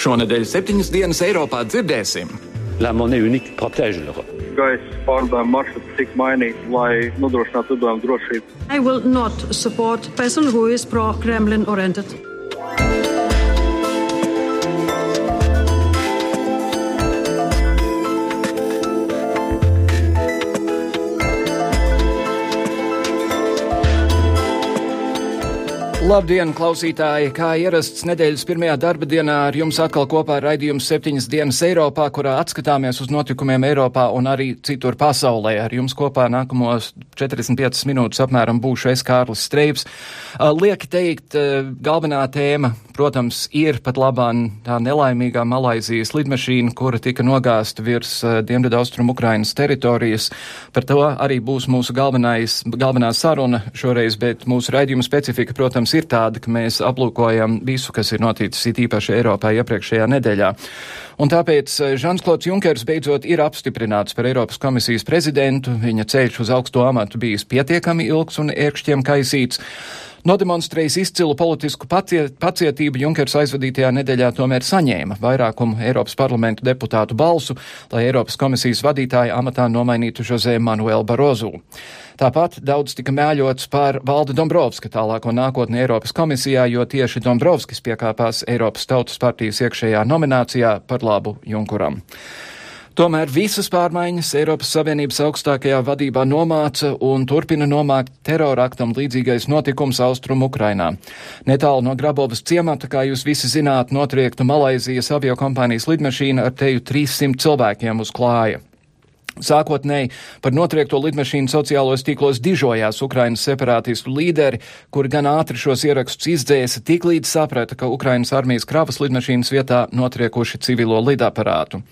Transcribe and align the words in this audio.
Šonadēļ 0.00 0.44
septiņas 0.48 0.88
dienas 0.94 1.18
Eiropā 1.26 1.58
dzirdēsim. 1.68 2.30
La 2.80 2.94
monnaie 2.96 3.20
unique 3.20 3.52
protège 3.58 4.00
l'Europe. 4.00 4.32
Gaisa 4.56 5.02
pārvadājuma 5.04 5.52
maršruts 5.58 5.92
tika 5.98 6.16
mainīts, 6.16 6.62
lai 6.72 7.10
nodrošinātu 7.20 7.76
lidojumu 7.76 8.04
drošību. 8.06 8.56
I 8.72 8.80
will 8.80 9.04
not 9.04 9.44
support 9.52 10.08
person 10.16 10.48
who 10.48 10.64
is 10.72 10.86
pro-Kremlin 10.88 11.68
oriented. 11.68 12.16
Labdien, 26.10 26.50
klausītāji! 26.50 27.28
Kā 27.30 27.52
ierasts 27.60 28.02
nedēļas 28.08 28.42
pirmajā 28.48 28.72
darba 28.82 29.06
dienā 29.06 29.34
ar 29.46 29.54
jums 29.54 29.76
atkal 29.78 30.08
kopā 30.10 30.40
ar 30.40 30.46
raidījumu 30.48 30.82
septiņas 30.82 31.28
dienas 31.30 31.60
Eiropā, 31.62 32.08
kurā 32.10 32.32
atskatāmies 32.40 32.98
uz 33.04 33.12
notikumiem 33.14 33.62
Eiropā 33.68 34.08
un 34.10 34.26
arī 34.26 34.48
citur 34.66 34.98
pasaulē. 34.98 35.52
Ar 35.62 35.70
jums 35.70 35.94
kopā 35.94 36.24
nākamos 36.32 36.88
45 37.14 37.84
minūtes 37.86 38.24
apmēram 38.24 38.58
būšu 38.58 38.90
es 38.90 39.04
Kārlis 39.06 39.44
Streips. 39.46 39.86
Lieki 40.40 40.88
teikt, 40.90 41.36
galvenā 41.78 42.24
tēma, 42.34 42.72
protams, 42.96 43.44
ir 43.54 43.78
pat 43.78 44.00
labāk 44.00 44.50
tā 44.66 44.80
nelaimīgā 44.82 45.46
Malaizijas 45.46 46.10
lidmašīna, 46.16 46.74
kura 46.74 46.98
tika 46.98 47.22
nogāzta 47.22 47.86
virs 47.86 48.16
Dienvidaustrum 48.50 49.14
Ukrainas 49.14 49.54
teritorijas. 49.54 50.32
Par 50.74 50.90
to 50.90 50.98
arī 51.12 51.38
būs 51.38 51.70
mūsu 51.70 51.94
galvenais, 51.94 52.64
galvenā 52.66 53.14
saruna 53.14 53.62
šoreiz, 53.78 54.18
bet 54.18 54.48
mūsu 54.50 54.74
raidījuma 54.74 55.06
specifika, 55.06 55.54
protams, 55.54 55.90
protams, 55.90 55.99
ir 56.00 56.08
tāda, 56.10 56.42
ka 56.42 56.50
mēs 56.52 56.80
aplūkojam 56.84 57.60
visu, 57.66 57.94
kas 57.96 58.10
ir 58.16 58.24
noticis 58.24 58.70
it 58.72 58.80
īpaši 58.86 59.14
Eiropā 59.20 59.52
iepriekšējā 59.60 60.08
nedēļā. 60.16 60.50
Un 61.20 61.32
tāpēc 61.32 61.76
eh, 61.84 61.96
Žans 62.00 62.24
Klods 62.24 62.48
Junkers 62.48 62.86
beidzot 62.88 63.28
ir 63.28 63.42
apstiprināts 63.44 64.16
par 64.16 64.28
Eiropas 64.30 64.60
komisijas 64.60 65.06
prezidentu. 65.06 65.74
Viņa 65.80 66.08
ceļš 66.10 66.42
uz 66.46 66.52
augsto 66.56 66.86
amatu 66.88 67.20
bijis 67.20 67.44
pietiekami 67.48 68.08
ilgs 68.08 68.40
un 68.42 68.54
ērkšķiem 68.54 69.04
kaisīts. 69.06 69.60
Nodemonstrējis 70.20 70.98
izcilu 71.00 71.32
politisku 71.32 71.86
paciet, 71.88 72.34
pacietību, 72.42 73.00
Junkers 73.00 73.38
aizvadītajā 73.40 73.88
nedēļā 73.96 74.28
tomēr 74.36 74.64
saņēma 74.66 75.16
vairākumu 75.20 75.80
Eiropas 75.80 76.16
parlamentu 76.18 76.66
deputātu 76.66 77.16
balsu, 77.16 77.56
lai 77.92 78.04
Eiropas 78.10 78.36
komisijas 78.40 78.82
vadītāja 78.84 79.38
amatā 79.40 79.64
nomainītu 79.72 80.26
Jose 80.28 80.58
Manuelu 80.60 81.06
Barozu. 81.08 81.54
Tāpat 82.20 82.58
daudz 82.60 82.98
tika 82.98 83.14
mēļots 83.16 83.70
par 83.72 84.02
Valdu 84.04 84.36
Dombrovska 84.36 84.92
tālāko 84.92 85.32
nākotni 85.32 85.80
Eiropas 85.80 86.12
komisijā, 86.12 86.66
jo 86.68 86.84
tieši 86.84 87.24
Dombrovskis 87.24 87.80
piekāpās 87.80 88.44
Eiropas 88.44 88.84
Tautas 88.90 89.16
partijas 89.22 89.62
iekšējā 89.64 90.04
nominācijā 90.04 90.82
par 90.84 91.06
labu 91.06 91.38
Junkuram. 91.48 92.02
Tomēr 92.98 93.30
visas 93.30 93.68
pārmaiņas 93.70 94.32
Eiropas 94.40 94.72
Savienības 94.74 95.20
augstākajā 95.22 95.78
vadībā 95.86 96.24
nomāca 96.26 96.90
un 97.06 97.22
turpina 97.22 97.68
nomākt 97.70 98.10
teroraktam 98.26 98.90
līdzīgais 98.96 99.46
notikums 99.52 100.00
Austrum 100.02 100.42
Ukrainā. 100.42 100.88
Netālu 101.46 101.84
no 101.86 101.94
Grabovas 101.94 102.42
ciemata, 102.42 102.88
kā 102.90 103.04
jūs 103.06 103.22
visi 103.28 103.46
zināt, 103.52 103.92
notriekta 103.94 104.42
Malaizijas 104.48 105.12
aviokompānijas 105.14 105.86
lidmašīna 105.86 106.48
ar 106.50 106.56
teju 106.58 106.82
300 106.90 107.38
cilvēkiem 107.44 108.02
uz 108.02 108.10
klāja. 108.16 108.58
Sākotnēji 109.38 110.10
par 110.42 110.52
notriekto 110.52 110.98
lidmašīnu 111.00 111.48
sociālos 111.52 112.02
tīklos 112.04 112.40
dižojās 112.42 112.98
Ukrainas 113.06 113.44
separātistu 113.46 114.10
līderi, 114.16 114.58
kuri 114.90 115.12
gan 115.12 115.28
ātri 115.30 115.60
šos 115.62 115.86
ierakstus 115.86 116.32
izdzēsa, 116.34 116.82
tiklīdz 116.90 117.30
saprata, 117.30 117.78
ka 117.78 117.86
Ukrainas 117.86 118.34
armijas 118.34 118.66
kravas 118.66 118.98
lidmašīnas 118.98 119.54
vietā 119.54 119.84
notriekuši 119.94 120.60
civilo 120.66 120.98
lidaparātu. 121.06 121.84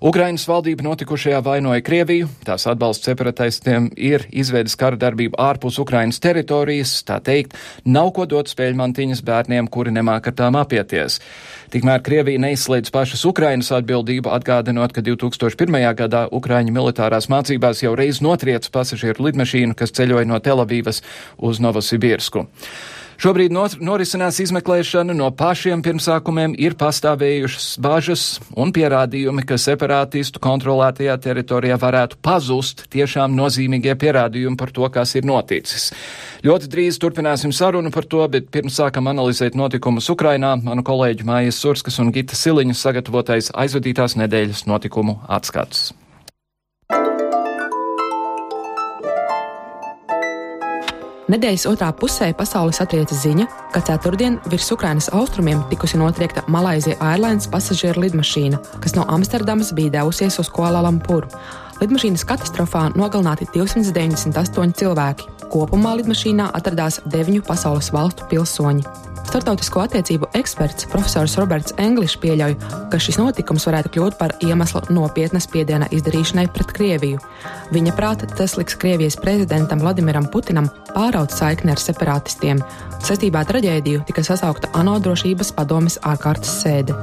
Ukrainas 0.00 0.46
valdība 0.48 0.80
notikušajā 0.86 1.42
vainoja 1.44 1.82
Krieviju, 1.84 2.30
tās 2.46 2.62
atbalsts 2.70 3.04
separatistiem 3.04 3.90
ir 4.00 4.22
izveidis 4.32 4.72
kara 4.80 4.96
darbību 4.96 5.36
ārpus 5.36 5.76
Ukrainas 5.82 6.16
teritorijas, 6.24 6.94
tā 7.04 7.18
teikt, 7.20 7.52
nav 7.84 8.08
ko 8.16 8.24
dot 8.24 8.48
spēļmantiņas 8.48 9.20
bērniem, 9.26 9.66
kuri 9.68 9.92
nemāk 9.92 10.30
ar 10.30 10.36
tām 10.38 10.56
apieties. 10.56 11.18
Tikmēr 11.74 12.00
Krievija 12.06 12.40
neizslēdz 12.40 12.88
pašas 12.94 13.26
Ukrainas 13.28 13.68
atbildību, 13.76 14.32
atgādinot, 14.32 14.94
ka 14.96 15.04
2001. 15.04 15.76
gadā 15.98 16.22
Ukraiņu 16.32 16.72
militārās 16.78 17.28
mācībās 17.28 17.82
jau 17.84 17.92
reiz 17.92 18.22
notriec 18.24 18.70
pasažieru 18.72 19.28
lidmašīnu, 19.28 19.76
kas 19.76 19.92
ceļoja 20.00 20.24
no 20.32 20.40
Telavīvas 20.40 21.02
uz 21.36 21.60
Novosibirsku. 21.60 22.46
Šobrīd 23.20 23.52
norisinās 23.52 24.38
izmeklēšana, 24.40 25.12
no 25.12 25.26
pašiem 25.36 25.82
pirmsākumiem 25.84 26.54
ir 26.56 26.72
pastāvējušas 26.80 27.66
bažas 27.84 28.22
un 28.56 28.72
pierādījumi, 28.72 29.44
ka 29.44 29.58
separātistu 29.60 30.40
kontrolētajā 30.40 31.18
teritorijā 31.26 31.76
varētu 31.82 32.16
pazust 32.24 32.86
tiešām 32.88 33.36
nozīmīgie 33.36 33.92
pierādījumi 34.00 34.56
par 34.56 34.72
to, 34.72 34.88
kas 34.88 35.12
ir 35.20 35.28
noticis. 35.28 35.90
Ļoti 36.48 36.72
drīz 36.72 36.96
turpināsim 37.04 37.52
sarunu 37.52 37.92
par 37.92 38.08
to, 38.08 38.24
bet 38.32 38.48
pirms 38.56 38.80
sākam 38.80 39.12
analizēt 39.12 39.52
notikumus 39.52 40.08
Ukrainā, 40.08 40.56
manu 40.56 40.80
kolēģu 40.80 41.28
Mājas 41.28 41.60
Surskas 41.60 42.00
un 42.00 42.14
Gita 42.16 42.40
Siliņas 42.40 42.88
sagatavotais 42.88 43.52
aizvadītās 43.52 44.16
nedēļas 44.16 44.64
notikumu 44.64 45.20
atskats. 45.28 45.90
Nedēļas 51.30 51.66
otrā 51.70 51.92
pusē 51.94 52.32
pasauli 52.34 52.74
satrieca 52.74 53.14
ziņa, 53.14 53.44
ka 53.70 53.82
ceturtdien 53.86 54.40
virs 54.50 54.70
Ukrainas 54.74 55.06
austrumiem 55.14 55.60
tikusi 55.70 56.00
notriekta 56.00 56.42
Malaisija 56.50 56.96
Airlines 57.06 57.46
pasažieru 57.52 58.02
lidmašīna, 58.02 58.58
kas 58.82 58.96
no 58.96 59.04
Amsterdamas 59.14 59.70
bija 59.78 60.00
devusies 60.00 60.40
uz 60.42 60.50
Kuala 60.50 60.80
Lumpuru. 60.82 61.30
Lidmašīnas 61.78 62.26
katastrofā 62.26 62.88
nogalināti 62.98 63.46
298 63.54 64.74
cilvēki. 64.80 65.30
Kopumā 65.54 65.94
lidmašīnā 66.00 66.50
atradās 66.58 66.98
deviņu 67.14 67.46
pasaules 67.46 67.92
valstu 67.94 68.26
pilsoņi. 68.32 69.09
Startautisko 69.30 69.84
attiecību 69.84 70.26
eksperts 70.34 70.88
profesors 70.90 71.36
Roberts 71.38 71.70
Englišs 71.78 72.16
pieļauj, 72.18 72.56
ka 72.90 72.98
šis 72.98 73.20
notikums 73.20 73.68
varētu 73.68 73.92
kļūt 73.94 74.16
par 74.18 74.34
iemeslu 74.42 74.82
nopietnas 74.90 75.46
spiediena 75.46 75.86
izdarīšanai 75.94 76.48
pret 76.50 76.72
Krieviju. 76.74 77.22
Viņa 77.70 77.94
prāta 77.94 78.26
tas 78.26 78.56
liks 78.58 78.74
Krievijas 78.82 79.14
prezidentam 79.22 79.84
Vladimiram 79.84 80.26
Putinam 80.34 80.66
pāraut 80.90 81.30
saikni 81.30 81.70
ar 81.70 81.78
separatistiem. 81.78 82.58
Saistībā 83.06 83.44
ar 83.44 83.52
traģēdiju 83.52 84.02
tika 84.10 84.26
sasaukta 84.26 84.72
ANO 84.74 84.98
drošības 84.98 85.54
padomes 85.54 86.02
ārkārtas 86.02 86.56
sēde. 86.64 86.98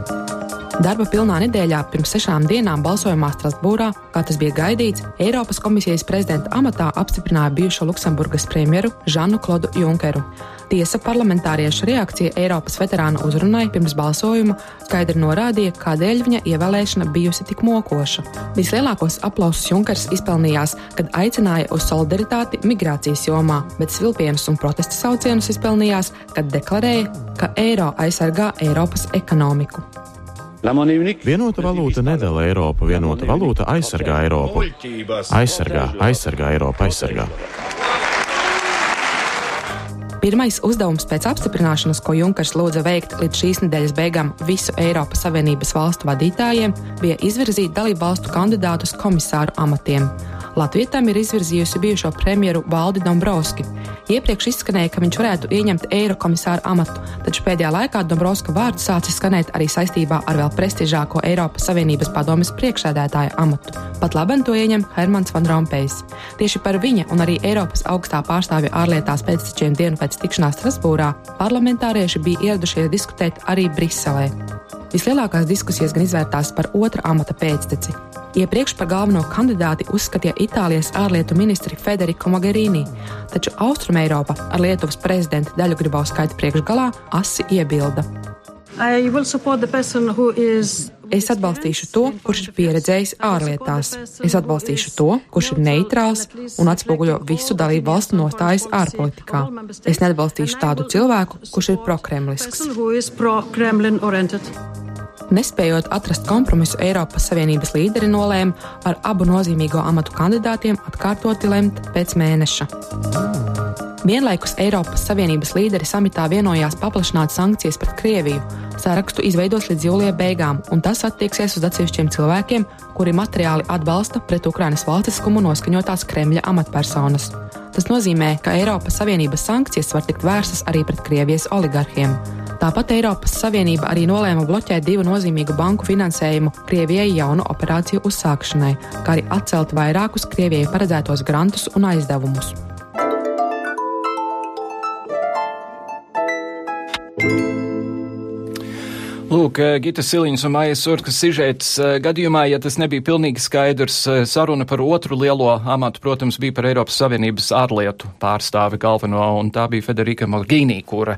Darba 0.78 1.08
pilnā 1.10 1.40
nedēļā 1.42 1.80
pirms 1.90 2.12
sešām 2.14 2.44
dienām 2.46 2.84
balsojumā 2.86 3.32
Strasbūrā, 3.34 3.88
kā 4.14 4.22
tas 4.22 4.38
bija 4.38 4.54
gaidīts, 4.60 5.02
Eiropas 5.18 5.58
komisijas 5.64 6.04
prezidenta 6.06 6.52
amatā 6.54 6.92
apstiprināja 7.02 7.50
bijušo 7.58 7.88
Luksemburgas 7.90 8.46
premjeru 8.46 8.92
Žanu 9.10 9.40
Klodu 9.42 9.72
Junkeru. 9.74 10.22
Tiesa 10.70 11.00
parlamentāriešu 11.02 11.88
reakcija 11.90 12.36
Eiropas 12.38 12.78
veterāna 12.78 13.24
uzrunai 13.26 13.64
pirms 13.74 13.96
balsojuma 13.98 14.60
skaidri 14.86 15.18
norādīja, 15.24 15.74
kādēļ 15.82 16.22
viņa 16.28 16.42
ievēlēšana 16.52 17.10
bijusi 17.16 17.48
tik 17.50 17.64
mokoša. 17.66 18.28
Vislielākos 18.60 19.18
aplausus 19.26 19.72
Junkers 19.72 20.06
izpelnījās, 20.14 20.76
kad 21.00 21.10
aicināja 21.18 21.72
uz 21.74 21.88
solidaritāti 21.90 22.62
migrācijas 22.68 23.26
jomā, 23.32 23.64
bet 23.80 23.96
svilpienus 23.96 24.46
un 24.52 24.62
protesta 24.62 24.94
saucienus 24.94 25.50
izpelnījās, 25.56 26.14
kad 26.36 26.54
deklarēja, 26.54 27.10
ka 27.40 27.56
eiro 27.58 27.96
aizsargā 27.98 28.54
Eiropas 28.62 29.10
ekonomiku. 29.18 29.82
Vienota 30.64 31.62
valūta 31.62 32.02
nedala 32.02 32.48
Eiropu, 32.48 32.88
vienota 32.90 33.28
valūta 33.30 33.68
aizsargā 33.70 34.24
Eiropu. 34.26 34.66
Aizsargā, 35.38 35.92
aizsargā 36.02 36.54
Eiropu, 36.56 36.88
aizsargā. 36.88 37.28
Pirmais 40.18 40.58
uzdevums 40.66 41.06
pēc 41.08 41.28
apstiprināšanas, 41.30 42.02
ko 42.04 42.16
Junkers 42.18 42.56
lūdza 42.58 42.82
veikt 42.84 43.14
līdz 43.22 43.38
šīs 43.38 43.62
nedēļas 43.64 43.94
beigām 43.96 44.34
visu 44.50 44.74
Eiropas 44.82 45.22
Savienības 45.24 45.76
valstu 45.78 46.10
vadītājiem, 46.10 46.74
bija 47.00 47.20
izvirzīt 47.24 47.72
dalību 47.78 48.02
valstu 48.02 48.34
kandidātus 48.34 48.96
komisāru 48.98 49.54
amatiem. 49.62 50.10
Latvija 50.58 50.90
tam 50.90 51.10
ir 51.10 51.18
izvirzījusi 51.22 51.80
bijušo 51.80 52.10
premjeru 52.12 52.64
Valdi 52.68 53.02
Dombrovski. 53.06 53.64
Iepriekš 54.10 54.48
izskanēja, 54.50 54.90
ka 54.90 55.02
viņš 55.04 55.18
varētu 55.20 55.50
ieņemt 55.54 55.86
Eirokomisāra 55.94 56.64
amatu, 56.66 56.96
taču 57.26 57.44
pēdējā 57.46 57.70
laikā 57.76 58.02
Dombrovska 58.08 58.56
vārds 58.56 58.88
sācis 58.90 59.20
skanēt 59.20 59.52
arī 59.54 59.68
saistībā 59.70 60.24
ar 60.26 60.40
vēl 60.40 60.50
prestižāko 60.58 61.22
Eiropas 61.28 61.68
Savienības 61.70 62.10
padomes 62.16 62.50
priekšsēdētāja 62.58 63.36
amatu. 63.38 63.76
Pat 64.02 64.18
labi 64.18 64.40
to 64.48 64.58
ieņem 64.58 64.88
Hermans 64.96 65.36
Van 65.36 65.46
Rompējs. 65.46 66.00
Tieši 66.42 66.64
par 66.66 66.82
viņa 66.82 67.06
un 67.14 67.22
arī 67.22 67.38
Eiropas 67.44 67.86
augstā 67.86 68.24
pārstāvja 68.26 68.74
ārlietās 68.82 69.26
pēctečiem 69.28 69.78
dienu 69.78 70.02
pēc 70.02 70.18
tikšanās 70.24 70.58
Strasbūrā 70.58 71.14
parlamentārieši 71.38 72.24
bija 72.26 72.50
ieradušies 72.50 72.90
diskutēt 72.90 73.46
arī 73.46 73.70
Briselē. 73.78 74.32
Vislielākās 74.90 75.46
diskusijas 75.46 75.94
gan 75.94 76.08
izvērtās 76.08 76.56
par 76.58 76.72
otra 76.74 77.06
amata 77.06 77.38
pēcteci. 77.38 78.07
Iepriekš 78.38 78.76
par 78.78 78.86
galveno 78.92 79.24
kandidāti 79.32 79.88
uzskatīja 79.90 80.36
Itālijas 80.46 80.92
ārlietu 80.94 81.34
ministri 81.38 81.78
Federico 81.82 82.30
Mogherini, 82.30 82.84
taču 83.32 83.50
Austrumēropa 83.66 84.36
ar 84.54 84.62
Lietuvas 84.62 85.00
prezidenta 85.02 85.56
Daļu 85.58 85.80
Gribauskaita 85.80 86.38
priekšgalā 86.38 86.92
asi 87.18 87.48
iebilda. 87.50 88.06
Es 91.18 91.32
atbalstīšu 91.34 91.88
to, 91.90 92.04
kurš 92.22 92.44
ir 92.44 92.54
pieredzējis 92.60 93.16
ārlietās. 93.26 93.96
Es 94.22 94.36
atbalstīšu 94.38 94.94
to, 94.94 95.10
kurš 95.34 95.54
ir 95.56 95.62
neitrāls 95.66 96.28
un 96.62 96.70
atspoguļo 96.70 97.22
visu 97.26 97.58
dalību 97.58 97.90
valstu 97.90 98.20
nostājas 98.20 98.68
ārpolitikā. 98.70 99.48
Es 99.88 100.04
neatbalstīšu 100.04 100.62
tādu 100.62 100.86
cilvēku, 100.94 101.42
kurš 101.50 101.74
ir 101.74 101.82
prokremlisks. 101.88 102.68
Nespējot 105.28 105.90
atrast 105.92 106.28
kompromisu, 106.28 106.78
Eiropas 106.80 107.26
Savienības 107.28 107.74
līderi 107.76 108.08
nolēma 108.08 108.56
ar 108.88 108.96
abu 109.08 109.28
nozīmīgo 109.28 109.82
amatu 109.84 110.16
kandidātiem 110.16 110.80
atkārtoti 110.88 111.50
lemt 111.52 111.82
pēc 111.96 112.16
mēneša. 112.20 112.70
Vienlaikus 114.08 114.54
Eiropas 114.64 115.04
Savienības 115.10 115.52
līderi 115.58 115.84
samitā 115.88 116.30
vienojās 116.32 116.78
paplašināt 116.80 117.34
sankcijas 117.36 117.80
pret 117.82 117.98
Krieviju. 118.00 118.40
Sārakstu 118.80 119.26
izveidos 119.26 119.68
līdz 119.68 119.88
jūlijā 119.90 120.14
beigām, 120.16 120.62
un 120.72 120.80
tas 120.86 121.04
attieksies 121.04 121.58
uz 121.60 121.66
atsevišķiem 121.68 122.14
cilvēkiem, 122.16 122.64
kuri 122.96 123.12
materiāli 123.18 123.68
atbalsta 123.68 124.24
pret 124.24 124.48
Ukrainas 124.48 124.88
valstiskumu 124.88 125.44
noskaņotās 125.44 126.08
Kremļa 126.08 126.46
amatpersonas. 126.48 127.34
Tas 127.76 127.92
nozīmē, 127.92 128.38
ka 128.46 128.56
Eiropas 128.56 129.02
Savienības 129.02 129.44
sankcijas 129.50 129.92
var 129.98 130.08
tikt 130.08 130.24
vērstas 130.24 130.64
arī 130.72 130.88
pret 130.88 131.04
Krievijas 131.04 131.52
oligarhiem. 131.52 132.16
Tāpat 132.58 132.92
Eiropas 132.96 133.36
Savienība 133.38 133.92
arī 133.92 134.08
nolēma 134.10 134.46
bloķēt 134.50 134.86
divu 134.88 135.06
nozīmīgu 135.06 135.54
banku 135.60 135.86
finansējumu 135.86 136.54
Krievijai 136.66 137.12
jaunu 137.14 137.46
operāciju 137.54 138.02
uzsākšanai, 138.10 138.72
kā 139.06 139.18
arī 139.18 139.28
atcelt 139.36 139.76
vairākus 139.78 140.26
Krievijai 140.32 140.72
paredzētos 140.74 141.26
grantus 141.28 141.70
un 141.78 141.86
aizdevumus. 141.92 142.56
Lūk, 149.28 149.58
eh, 149.60 149.74
Gita 149.84 150.00
Siliņas 150.08 150.46
un 150.48 150.54
Maijas 150.54 150.80
Surkas 150.86 151.18
sižets 151.20 151.74
eh, 151.84 151.98
gadījumā, 152.00 152.46
ja 152.48 152.62
tas 152.64 152.78
nebija 152.80 153.04
pilnīgi 153.10 153.42
skaidrs, 153.44 153.98
eh, 154.08 154.22
saruna 154.24 154.64
par 154.64 154.80
otru 154.80 155.18
lielo 155.20 155.50
amatu, 155.68 156.00
protams, 156.00 156.38
bija 156.40 156.56
par 156.56 156.70
Eiropas 156.70 156.96
Savienības 157.02 157.50
ārlietu 157.52 158.08
pārstāvi 158.24 158.80
galveno, 158.80 159.26
un 159.42 159.52
tā 159.52 159.66
bija 159.68 159.84
Federika 159.90 160.30
Mogīnī, 160.32 160.80
kura 160.88 161.18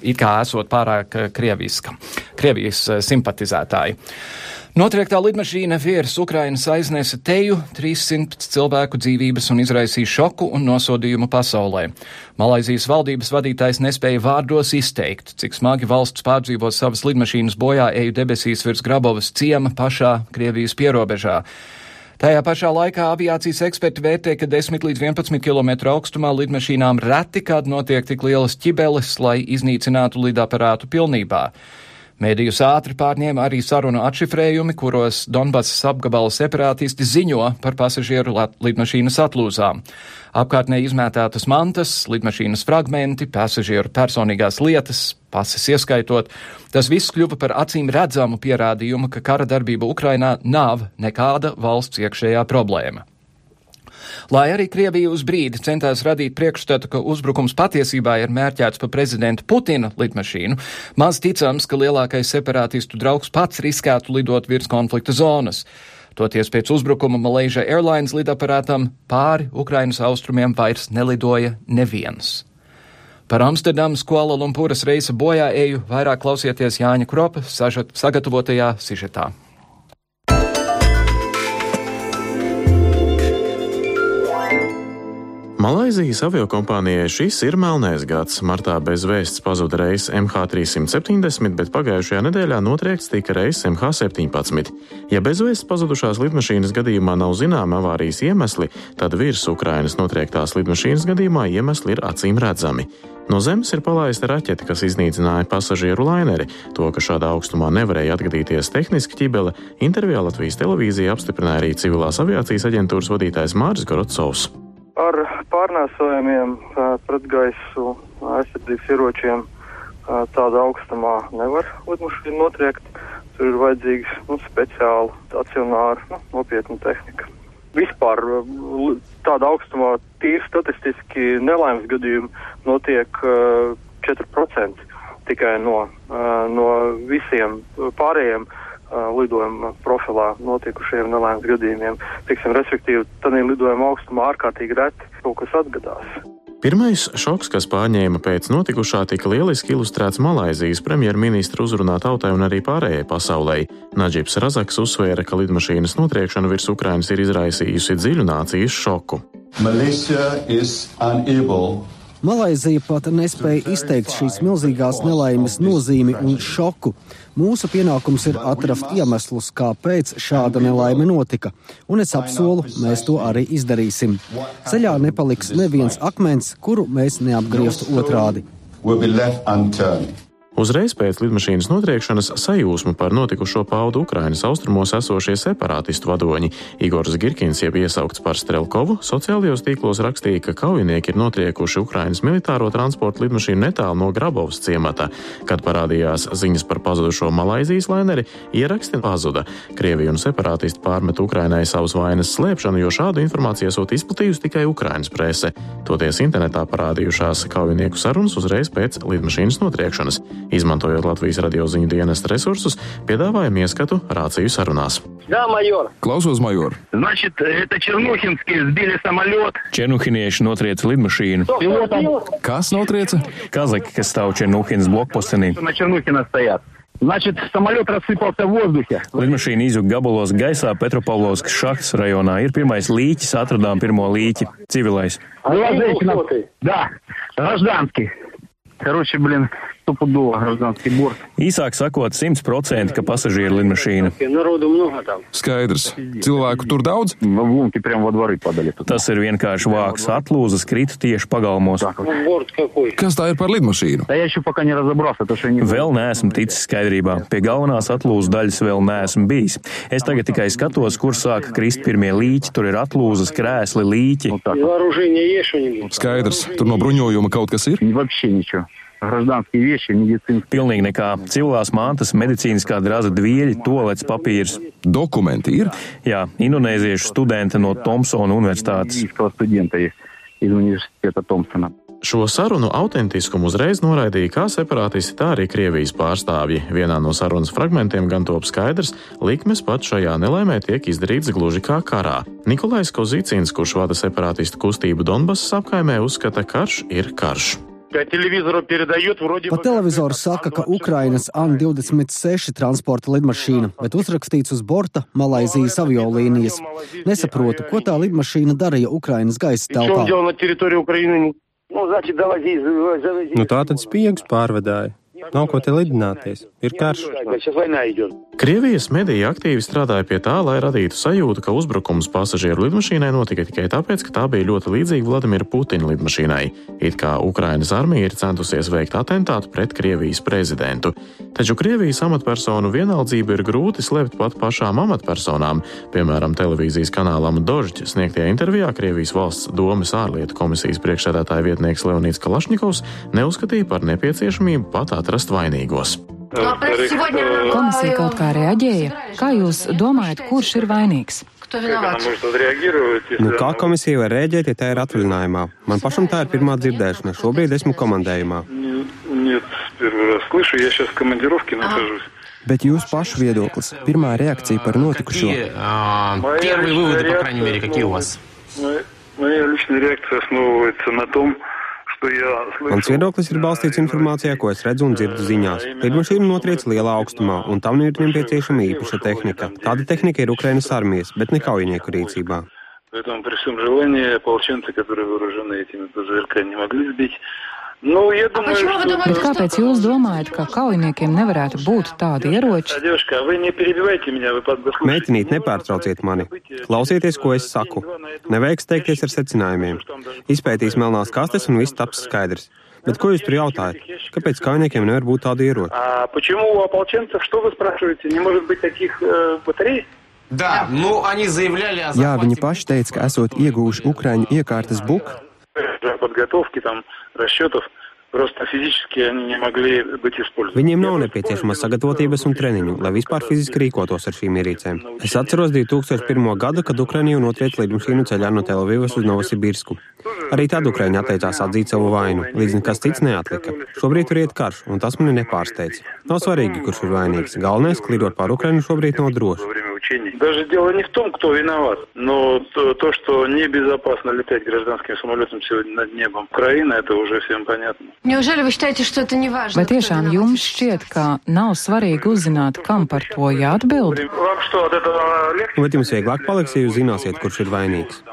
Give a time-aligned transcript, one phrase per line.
[0.00, 1.98] it kā esot pārāk krieviska,
[2.38, 3.98] Krievijas simpatizētāji.
[4.76, 11.86] Notriektā lidmašīna virs Ukrainas aiznesa teju 300 cilvēku dzīvības un izraisīja šoku un nosodījumu pasaulē.
[12.36, 18.66] Malaizijas valdības vadītājs nespēja vārdos izteikt, cik smagi valsts pārdzīvo savas lidmašīnas bojā eju debesīs
[18.66, 21.40] virs Grabovas ciema pašā Krievijas pierobežā.
[22.20, 27.70] Tajā pašā laikā aviācijas eksperti vērtē, ka 10 līdz 11 km augstumā lidmašīnām reti kād
[27.70, 31.46] notiek tik lielas ķibeles, lai iznīcinātu lidaparātu pilnībā.
[32.18, 38.34] Mēdījus ātri pārņēma arī sarunu atšifrējumi, kuros Donbassas apgabala separātisti ziņo par pasažieru
[38.64, 39.84] lidmašīnas atlūzām.
[40.38, 46.32] Apkārtnē izmētātas mantas, lidmašīnas fragmenti, pasažieru personīgās lietas, pases ieskaitot.
[46.74, 52.42] Tas viss kļuva par acīm redzamu pierādījumu, ka kara darbība Ukrainā nav nekāda valsts iekšējā
[52.50, 53.06] problēma.
[54.34, 59.46] Lai arī Krievija uz brīdi centās radīt priekšstatu, ka uzbrukums patiesībā ir mērķēts pa prezidenta
[59.46, 60.58] Putina lidmašīnu,
[61.00, 65.64] maz ticams, ka lielākais separātistu draugs pats riskētu lidot virs konflikta zonas.
[66.18, 72.42] Toties pēc uzbrukuma Malaysia Airlines lidaparātam pāri Ukrainas austrumiem vairs nelidoja neviens.
[73.28, 79.28] Par Amsterdamas Kuala Lumpūras reisa bojā eju vairāk klausieties Jāņa Kropa sagatavotajā sižetā.
[85.58, 88.36] Malaizijas aviokompānijai šis ir melnais gads.
[88.46, 94.70] Martā bez vēsts pazuda reis MH370, bet pagājušajā nedēļā notriekts tika reis MH17.
[95.10, 98.68] Ja bez vēsts pazudušās lidmašīnas gadījumā nav zināmi avārijas iemesli,
[99.00, 102.86] tad virs Ukrainas notriektās lidmašīnas gadījumā iemesli ir acīm redzami.
[103.26, 106.46] No zemes ir palaista raķete, kas iznīcināja pasažieru laineri.
[106.78, 112.70] To, ka šādā augstumā nevarēja atgadīties tehniski ķibele, intervijā Latvijas televīzija apstiprināja arī civilās aviācijas
[112.70, 114.46] aģentūras vadītājs Māris Gorotsovs
[114.98, 115.18] ar
[115.52, 116.56] pārnēsojumiem
[117.06, 117.94] pretgaisu
[118.38, 119.44] aizsardzības ieročiem
[120.34, 122.84] tādā augstumā nevar lidmašīnu notriekt.
[123.36, 127.28] Tur ir vajadzīgs nu, speciāli stacionāra, nu, nopietna tehnika.
[127.76, 128.18] Vispār
[129.26, 129.92] tādā augstumā
[130.22, 132.32] tīri statistiski nelaimes gadījumi
[132.66, 133.76] notiek uh,
[134.08, 134.82] 4%
[135.28, 136.66] tikai no, uh, no
[137.06, 137.60] visiem
[138.00, 138.48] pārējiem
[138.90, 142.00] lidojuma profilā notikušiem nelaimes gadījumiem.
[142.30, 146.18] Tiksim, respektīvi, tad lidojuma augstumā ārkārtīgi reti kaut kas atgadās.
[146.58, 152.58] Pirmais šoks, kas pārņēma pēc notikušā, tika lieliski ilustrēts Malaizijas premjerministra uzrunā tautai un arī
[152.66, 153.60] pārējai pasaulē.
[153.94, 159.20] Nadžibs Razaks uzsvēra, ka lidmašīnas notriekšana virs Ukrainas ir izraisījusi dziļu nācijas šoku.
[159.62, 161.86] Malaysia is unable
[162.18, 166.90] Malaizija pat nespēja izteikt šīs milzīgās nelaimes nozīmi un šoku.
[167.38, 171.52] Mūsu pienākums ir atrast iemeslus, kāpēc šāda nelaime notika,
[171.86, 174.18] un es apsolu, mēs to arī izdarīsim.
[174.66, 178.42] Ceļā nepaliks neviens akmens, kuru mēs neapgrieztu otrādi.
[180.58, 186.48] Uzreiz pēc lidmašīnas notriekšanas sajūsmu par notikušo paudu Ukrainas austrumos esošie separātistu vadoņi.
[186.82, 192.72] Igors Girkins, jeb iesaukts par Strelkovu, sociālajos tīklos rakstīja, ka kaujinieki ir notriekuši Ukrainas militāro
[192.74, 195.06] transporta lidmašīnu netālu no Grabovas ciemata.
[195.46, 199.46] Kad parādījās ziņas par pazudušo Malaizijas laineri, ieraksti pazuda.
[199.78, 205.14] Krievija un separātisti pārmet Ukrainai savus vainas slēpšanu, jo šādu informāciju esot izplatījusi tikai Ukrainas
[205.14, 205.54] prese.
[205.86, 210.22] Toties internetā parādījušās kaujinieku sarunas uzreiz pēc lidmašīnas notriekšanas.
[210.53, 212.77] Izmantojot Latvijas radio ziņu dienesta resursus,
[213.09, 215.01] piedāvājam ieskatu rāciju sarunās.
[215.27, 215.89] Да, майор.
[216.01, 216.73] Klausos, major.
[216.91, 219.55] Значит, это Чернухинские сбили самолет.
[219.71, 221.45] Černuhinieši notrieca lidmašīnu.
[221.59, 223.23] Пилотом Kas notrieca?
[223.49, 225.55] Kazaki, kas stāv Černuhinas blokpostenī.
[225.59, 226.61] на Чернухина стоят.
[227.01, 229.01] Значит, самолет рассыпался в воздухе.
[229.13, 232.43] Lidmašīna izjuka gabalos gaisā Petropavlovskas šahtas rajonā.
[232.45, 234.45] Ir pirmais līķis, atradām pirmo līķi.
[234.69, 235.19] Civilais.
[235.43, 236.15] Была женщина.
[236.61, 236.89] Да,
[237.35, 238.11] гражданский.
[238.79, 239.49] Короче, блин,
[239.87, 241.17] стопудово гражданский борт.
[241.37, 244.13] Īsāk sakot, 100% ka pasažieru lidmašīna.
[244.29, 245.21] Народу много там.
[245.31, 245.93] Skaidrs.
[245.97, 247.15] Cilvēku tur daudz?
[247.19, 248.71] В обломки прямо во дворы падали.
[248.71, 248.87] Тут.
[248.87, 251.83] Tas ir vienkārši vāks atlūzas krita tieši pagalmos.
[252.25, 252.91] Борт какой?
[252.91, 254.05] Kas tā ir par lidmašīnu?
[254.07, 255.61] Да я еще пока не разобрался, то что не...
[255.61, 257.27] Vēl neesmu ticis skaidrībā.
[257.29, 259.59] Pie galvenās atlūzas daļas vēl neesmu bijis.
[259.89, 262.53] Es tagad tikai skatos, kur sāka krist pirmie līķi.
[262.53, 264.33] Tur ir atlūzas, krēsli, līķi.
[264.37, 264.55] Вот так.
[264.55, 265.93] Вооружение есть что-нибудь?
[265.93, 266.45] Skaidrs.
[266.57, 267.81] Tur no bruņojuma kaut kas ir?
[267.81, 268.65] И Вообще ничего.
[269.03, 270.47] Гражданские вещи, медицинские.
[270.47, 271.09] Pilnīgi nekā.
[271.27, 274.59] Civilās mantas, medicīniskā draza dvieļi, tolets papīrs.
[274.83, 275.71] Dokumenti ir.
[276.07, 278.95] Jā, indonēziešu studenta no Tomsona universitātes.
[278.95, 279.95] Индийского студента есть
[280.39, 281.71] из университета Томпсона.
[282.03, 286.65] Šo sarunu autentiskumu uzreiz noraidīja kā separātisti, tā arī Krievijas pārstāvji.
[286.67, 288.91] Vienā no sarunas fragmentiem gan top skaidrs,
[289.23, 292.25] likmes pat šajā nelaimē tiek izdarīts gluži kā karā.
[292.43, 297.55] Nikolais Kozīcins, kurš vada separātistu kustību Donbasas apkaimē, uzskata, ka karš ir karš.
[299.50, 306.60] По televizoru saka, ka Ukrainas AN-26 transporta lidmašīna, bet uzrakstīts uz borta Malaisijas aviolīnijas.
[307.08, 310.04] Nesaprotu, ko tā lidmašīna darīja Ukrainas gaisa telpā.
[311.68, 314.92] Nu, tā tad spiegs pārvedāja.
[315.34, 317.04] Nav ko te lidināties, ir karš.
[318.38, 323.66] Krievijas medija aktīvi strādāja pie tā, lai radītu sajūtu, ka uzbrukums pasažieru lidmašīnai notika tikai
[323.72, 326.44] tāpēc, ka tā bija ļoti līdzīga Vladimira Putina lidmašīnai,
[326.78, 330.94] it kā Ukrainas armija ir centusies veikt atentātu pret Krievijas prezidentu.
[331.34, 338.30] Taču Krievijas amatpersonu vienaldzību ir grūti slēpt pat pašām amatpersonām, piemēram, televīzijas kanālam Dožģis sniegtajā
[338.30, 342.84] intervijā Krievijas valsts domas ārlietu komisijas priekšsēdētāja vietnieks Leonīts Kalašņikovs
[343.18, 345.99] neuzskatīja par nepieciešamību pat atrast vainīgos.
[346.33, 348.91] Komisija kaut kā reaģēja.
[349.19, 351.23] Kā jūs domājat, kurš ir vainīgs?
[353.19, 355.43] Nu, kā komisija var rēģēt, ja tā ir atvaļinājumā?
[355.69, 357.13] Man pašam tā ir pirmā dzirdēšana.
[357.13, 358.39] Šobrīd esmu komandējumā.
[359.13, 359.43] Нет,
[359.77, 362.01] первый раз слышу, я сейчас в командировке нахожусь.
[362.43, 365.29] Bet jūsu pašu viedoklis, pirmā reakcija par notikušo?
[366.41, 368.19] Первые выводы, по крайней мере, какие у вас?
[369.17, 371.53] Моя личная реакция основывается на том, что я
[372.03, 372.91] Mans слышу...
[372.91, 375.67] viedoklis ir balstīts informācijā, ko es redzu un dzirdu ziņās.
[375.85, 379.47] Lidmašīna notriec lielā augstumā, un tam ir nepieciešama īpaša tehnika.
[379.63, 382.43] Tāda tehnika ir Ukrainas armijas, bet ne kaujinieku rīcībā.
[382.93, 387.19] Поэтому при всем желании ополченцы, которые вооружены этими ПЗРК, не могли сбить.
[387.83, 388.95] Ну, я думаю, что...
[389.03, 392.77] Bet kāpēc jūs domājat, ka kaujiniekiem nevarētu būt tādi ieroči?
[392.77, 394.87] А, Девушка, а вы не перебивайте меня, вы подслушайте.
[394.87, 396.29] Meitenīt, nepārtrauciet mani.
[396.63, 397.83] Klausieties, ko es saku.
[398.31, 399.81] Neveiks teikties ar secinājumiem.
[400.31, 402.47] Izpētīs melnās kastes un viss taps skaidrs.
[402.87, 403.83] Bet ko jūs tur jautājat?
[404.15, 405.75] Kāpēc kaujiniekiem nevar būt tādi ieroči?
[405.75, 409.85] А почему у ополченцев, что вы спрашиваете, не может быть таких э, батарей?
[410.29, 415.19] Да, ну они заявляли о Jā, viņi paši teica, ka esot ieguvuši Ukraiņu iekārtas buku.
[415.81, 416.83] Для подготовки, там,
[417.13, 417.63] расчетов,
[418.13, 420.57] просто физически они не могли быть использованы.
[420.57, 424.81] Viņiem nav nepieciešamas sagatavotības un treniņu, lai vispār fiziski rīkotos ar šīm ierīcēm.
[425.01, 426.37] Es atceros 2001.
[426.37, 429.77] gadu, kad Ukraiņa notriec lidmašīnu ceļā no Telavivas uz Novosibirsku.
[430.33, 433.57] Arī tad Ukraiņa atteicās atzīt savu vainu, līdz nekas cits neatlika.
[433.81, 435.81] Šobrīd tur iet karš, un tas mani nepārsteidz.
[436.09, 437.37] Nav svarīgi, kurš ir vainīgs.
[437.41, 439.66] Galvenais, ka lidot pār Ukraiņu šobrīd nav droši.
[439.77, 440.11] во время учений.
[440.17, 445.41] Даже дело не в том, кто виноват, но то, то, что небезопасно летать гражданским самолетом
[445.41, 447.87] сегодня над небом Украины, это уже всем понятно.
[448.03, 449.61] Неужели вы считаете, что это не важно?
[449.61, 453.99] Vai tiešām jums šķiet, ka nav svarīgi uzzināt, kam par to jāatbild?
[454.11, 455.61] Вам что, от этого легче?
[455.61, 458.03] Bet jums vieglāk paliks, ja jūs zināsiet, kurš ir vainīgs.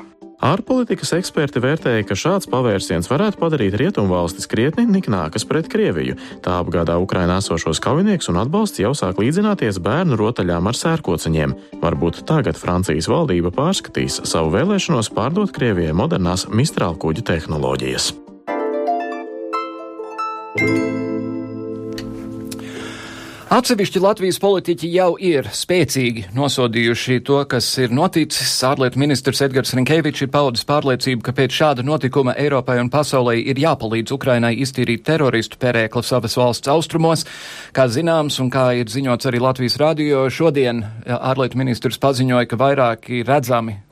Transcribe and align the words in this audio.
Ārpolitikas 0.45 1.09
eksperti 1.17 1.57
vērtēja, 1.63 2.03
ka 2.05 2.13
šāds 2.19 2.45
pavērsiens 2.51 3.07
varētu 3.09 3.39
padarīt 3.41 3.77
rietumvalstis 3.81 4.45
krietni 4.51 4.83
niknākas 4.85 5.45
pret 5.49 5.65
Krieviju. 5.71 6.19
Tā 6.45 6.59
apgādā 6.61 6.99
Ukrainā 7.01 7.39
esošos 7.41 7.81
kaujinieks 7.81 8.29
un 8.29 8.37
atbalsts 8.43 8.83
jau 8.83 8.91
sāk 8.97 9.17
līdzināties 9.23 9.81
bērnu 9.81 10.19
rotaļām 10.21 10.69
ar 10.69 10.77
sērkociņiem. 10.77 11.55
Varbūt 11.81 12.21
tagad 12.29 12.59
Francijas 12.61 13.09
valdība 13.09 13.49
pārskatīs 13.55 14.19
savu 14.29 14.53
vēlēšanos 14.53 15.09
pārdot 15.17 15.55
Krievijai 15.55 15.97
modernās 15.97 16.45
mistrālkuģu 16.53 17.25
tehnoloģijas. 17.25 18.13
Atsevišķi 23.45 23.99
Latvijas 24.01 24.39
politiķi 24.41 24.87
jau 24.89 25.11
ir 25.21 25.45
spēcīgi 25.53 26.23
nosodījuši 26.33 27.19
to, 27.27 27.37
kas 27.45 27.67
ir 27.77 27.93
noticis. 27.93 28.55
Ārlietu 28.65 28.97
ministrs 28.97 29.43
Edgars 29.45 29.75
Rinkevičs 29.77 30.25
ir 30.25 30.31
paudis 30.33 30.65
pārliecību, 30.65 31.21
ka 31.21 31.35
pēc 31.37 31.53
šāda 31.53 31.85
notikuma 31.85 32.33
Eiropai 32.41 32.79
un 32.81 32.89
pasaulē 32.89 33.37
ir 33.37 33.61
jāpalīdz 33.61 34.17
Ukrainai 34.17 34.55
iztīrīt 34.65 35.05
teroristu 35.05 35.61
perēkli 35.61 36.01
savas 36.03 36.39
valsts 36.41 36.73
austrumos. 36.73 37.27
Kā 37.69 37.85
zināms, 37.85 38.41
un 38.41 38.49
kā 38.49 38.71
ir 38.81 38.89
ziņots 38.89 39.29
arī 39.29 39.45
Latvijas 39.45 39.77
radio, 39.77 40.25
šodien 40.25 40.81
ārlietu 41.05 41.61
ministrs 41.61 42.01
paziņoja, 42.01 42.49
ka 42.49 42.57
vairāki 42.65 43.21
redzami 43.29 43.84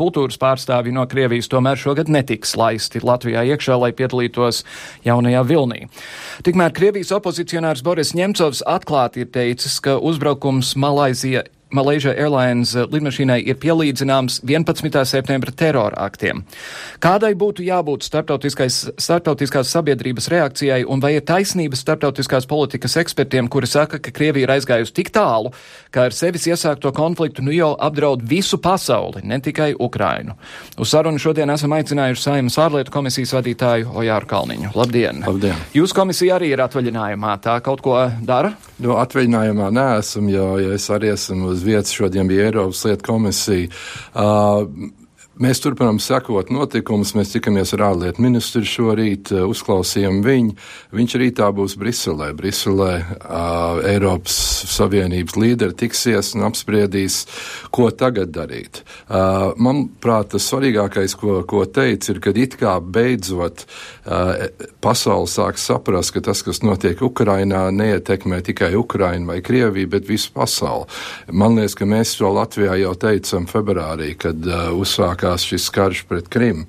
kultūras 0.00 0.40
pārstāvji 0.40 0.94
no 0.96 1.04
Krievijas 1.10 1.50
tomēr 1.52 1.78
šogad 1.80 2.10
netiks 2.12 2.56
laisti 2.58 3.02
Latvijā 3.04 3.44
iekšā, 3.52 3.76
lai 3.80 3.92
piedalītos 3.96 4.64
jaunajā 5.06 5.44
vilnī. 5.48 5.86
Tikmēr 6.46 6.74
Krievijas 6.76 7.12
opozicionārs 7.16 7.84
Boris 7.86 8.14
Ņemcovs 8.16 8.64
atklāti 8.68 9.26
ir 9.26 9.32
teicis, 9.34 9.78
ka 9.84 9.98
uzbraukums 10.00 10.74
Malaizija 10.80 11.44
Malaysia 11.70 12.10
Airlines 12.10 12.74
eh, 12.74 12.86
lidmašīnai 12.90 13.38
ir 13.46 13.58
pielīdzināms 13.62 14.40
11. 14.42 15.04
septembra 15.06 15.52
terora 15.54 16.06
aktiem. 16.06 16.42
Kādai 17.02 17.32
būtu 17.38 17.62
jābūt 17.62 18.06
starptautiskās 18.06 19.70
sabiedrības 19.70 20.28
reakcijai 20.32 20.82
un 20.90 21.02
vai 21.02 21.14
ir 21.18 21.24
taisnība 21.26 21.78
starptautiskās 21.78 22.48
politikas 22.50 22.96
ekspertiem, 23.00 23.48
kuri 23.48 23.70
saka, 23.70 24.00
ka 24.02 24.12
Krievija 24.14 24.48
ir 24.48 24.54
aizgājusi 24.56 24.96
tik 24.96 25.12
tālu, 25.14 25.52
ka 25.94 26.08
ar 26.08 26.16
sevis 26.16 26.48
iesākto 26.50 26.92
konfliktu 26.96 27.44
nu 27.46 27.54
jau 27.54 27.72
apdraud 27.78 28.24
visu 28.26 28.58
pasauli, 28.58 29.22
ne 29.22 29.38
tikai 29.40 29.72
Ukrainu? 29.78 30.34
Uz 30.80 30.90
sarunu 30.90 31.22
šodien 31.22 31.50
esam 31.54 31.76
aicinājuši 31.78 32.26
Saimas 32.26 32.58
ārlietu 32.60 32.92
komisijas 32.94 33.36
vadītāju 33.38 33.94
Ojāru 34.02 34.30
Kalniņu. 34.30 34.74
Labdien! 34.74 35.22
Labdien! 35.26 35.56
Jūsu 35.76 35.96
komisija 35.96 36.40
arī 36.40 36.50
ir 36.54 36.64
atvaļinājumā, 36.66 37.36
tā 37.44 37.56
kaut 37.64 37.84
ko 37.84 37.96
dara? 38.26 38.52
Nu, 38.80 38.96
atvaļinājumā 39.00 39.70
neesam, 39.76 40.28
jo 40.32 40.50
ja 40.60 40.74
es 40.74 40.88
arī 40.92 41.12
esmu 41.14 41.52
uz 41.54 41.59
uz 41.60 41.66
vietas. 41.66 41.92
Šodien 41.92 42.28
bija 42.28 42.48
Eiropas 42.48 42.84
lietu 42.84 43.04
komisija. 43.04 43.68
Uh, 44.14 44.68
Mēs 45.40 45.62
turpinām 45.64 45.96
sekot 46.04 46.50
notikumus. 46.52 47.14
Mēs 47.16 47.30
tikamies 47.32 47.70
ar 47.72 47.86
ārlietu 47.86 48.20
ministru 48.20 48.60
šorīt, 48.60 49.30
uzklausījām 49.32 50.18
viņu. 50.20 50.52
Viņš 50.92 51.14
rītā 51.16 51.46
būs 51.56 51.78
Briselē. 51.80 52.34
Briselē 52.36 52.90
uh, 53.00 53.80
Eiropas 53.88 54.36
Savienības 54.68 55.38
līderi 55.40 55.78
tiksies 55.80 56.34
un 56.36 56.44
apspriedīs, 56.50 57.22
ko 57.72 57.88
tagad 57.88 58.34
darīt. 58.34 58.82
Uh, 59.08 59.56
Manuprāt, 59.56 60.34
tas 60.34 60.44
svarīgākais, 60.50 61.14
ko, 61.16 61.38
ko 61.48 61.64
teica, 61.64 62.12
ir, 62.12 62.20
ka 62.20 62.34
it 62.36 62.58
kā 62.60 62.76
beidzot 62.84 63.64
uh, 63.64 64.44
pasaule 64.84 65.24
sāk 65.24 65.56
saprast, 65.56 66.12
ka 66.18 66.24
tas, 66.28 66.44
kas 66.44 66.60
notiek 66.60 67.00
Ukrainā, 67.00 67.62
neietekmē 67.72 68.42
tikai 68.44 68.74
Ukrainu 68.76 69.32
vai 69.32 69.40
Krieviju, 69.40 69.88
bet 69.96 70.12
visu 70.12 70.36
pasauli. 70.36 70.84
Man 71.32 71.56
liekas, 71.56 71.80
ka 71.80 71.88
mēs 71.88 72.12
to 72.20 72.28
Latvijā 72.36 72.76
jau 72.84 72.92
teicam 73.08 73.48
februārī, 73.48 74.12
kad 74.20 74.36
uh, 74.44 74.68
uzsākās 74.76 75.29
sākās 75.30 75.46
šis 75.46 75.70
karš 75.70 76.04
pret 76.08 76.28
Krimu, 76.28 76.66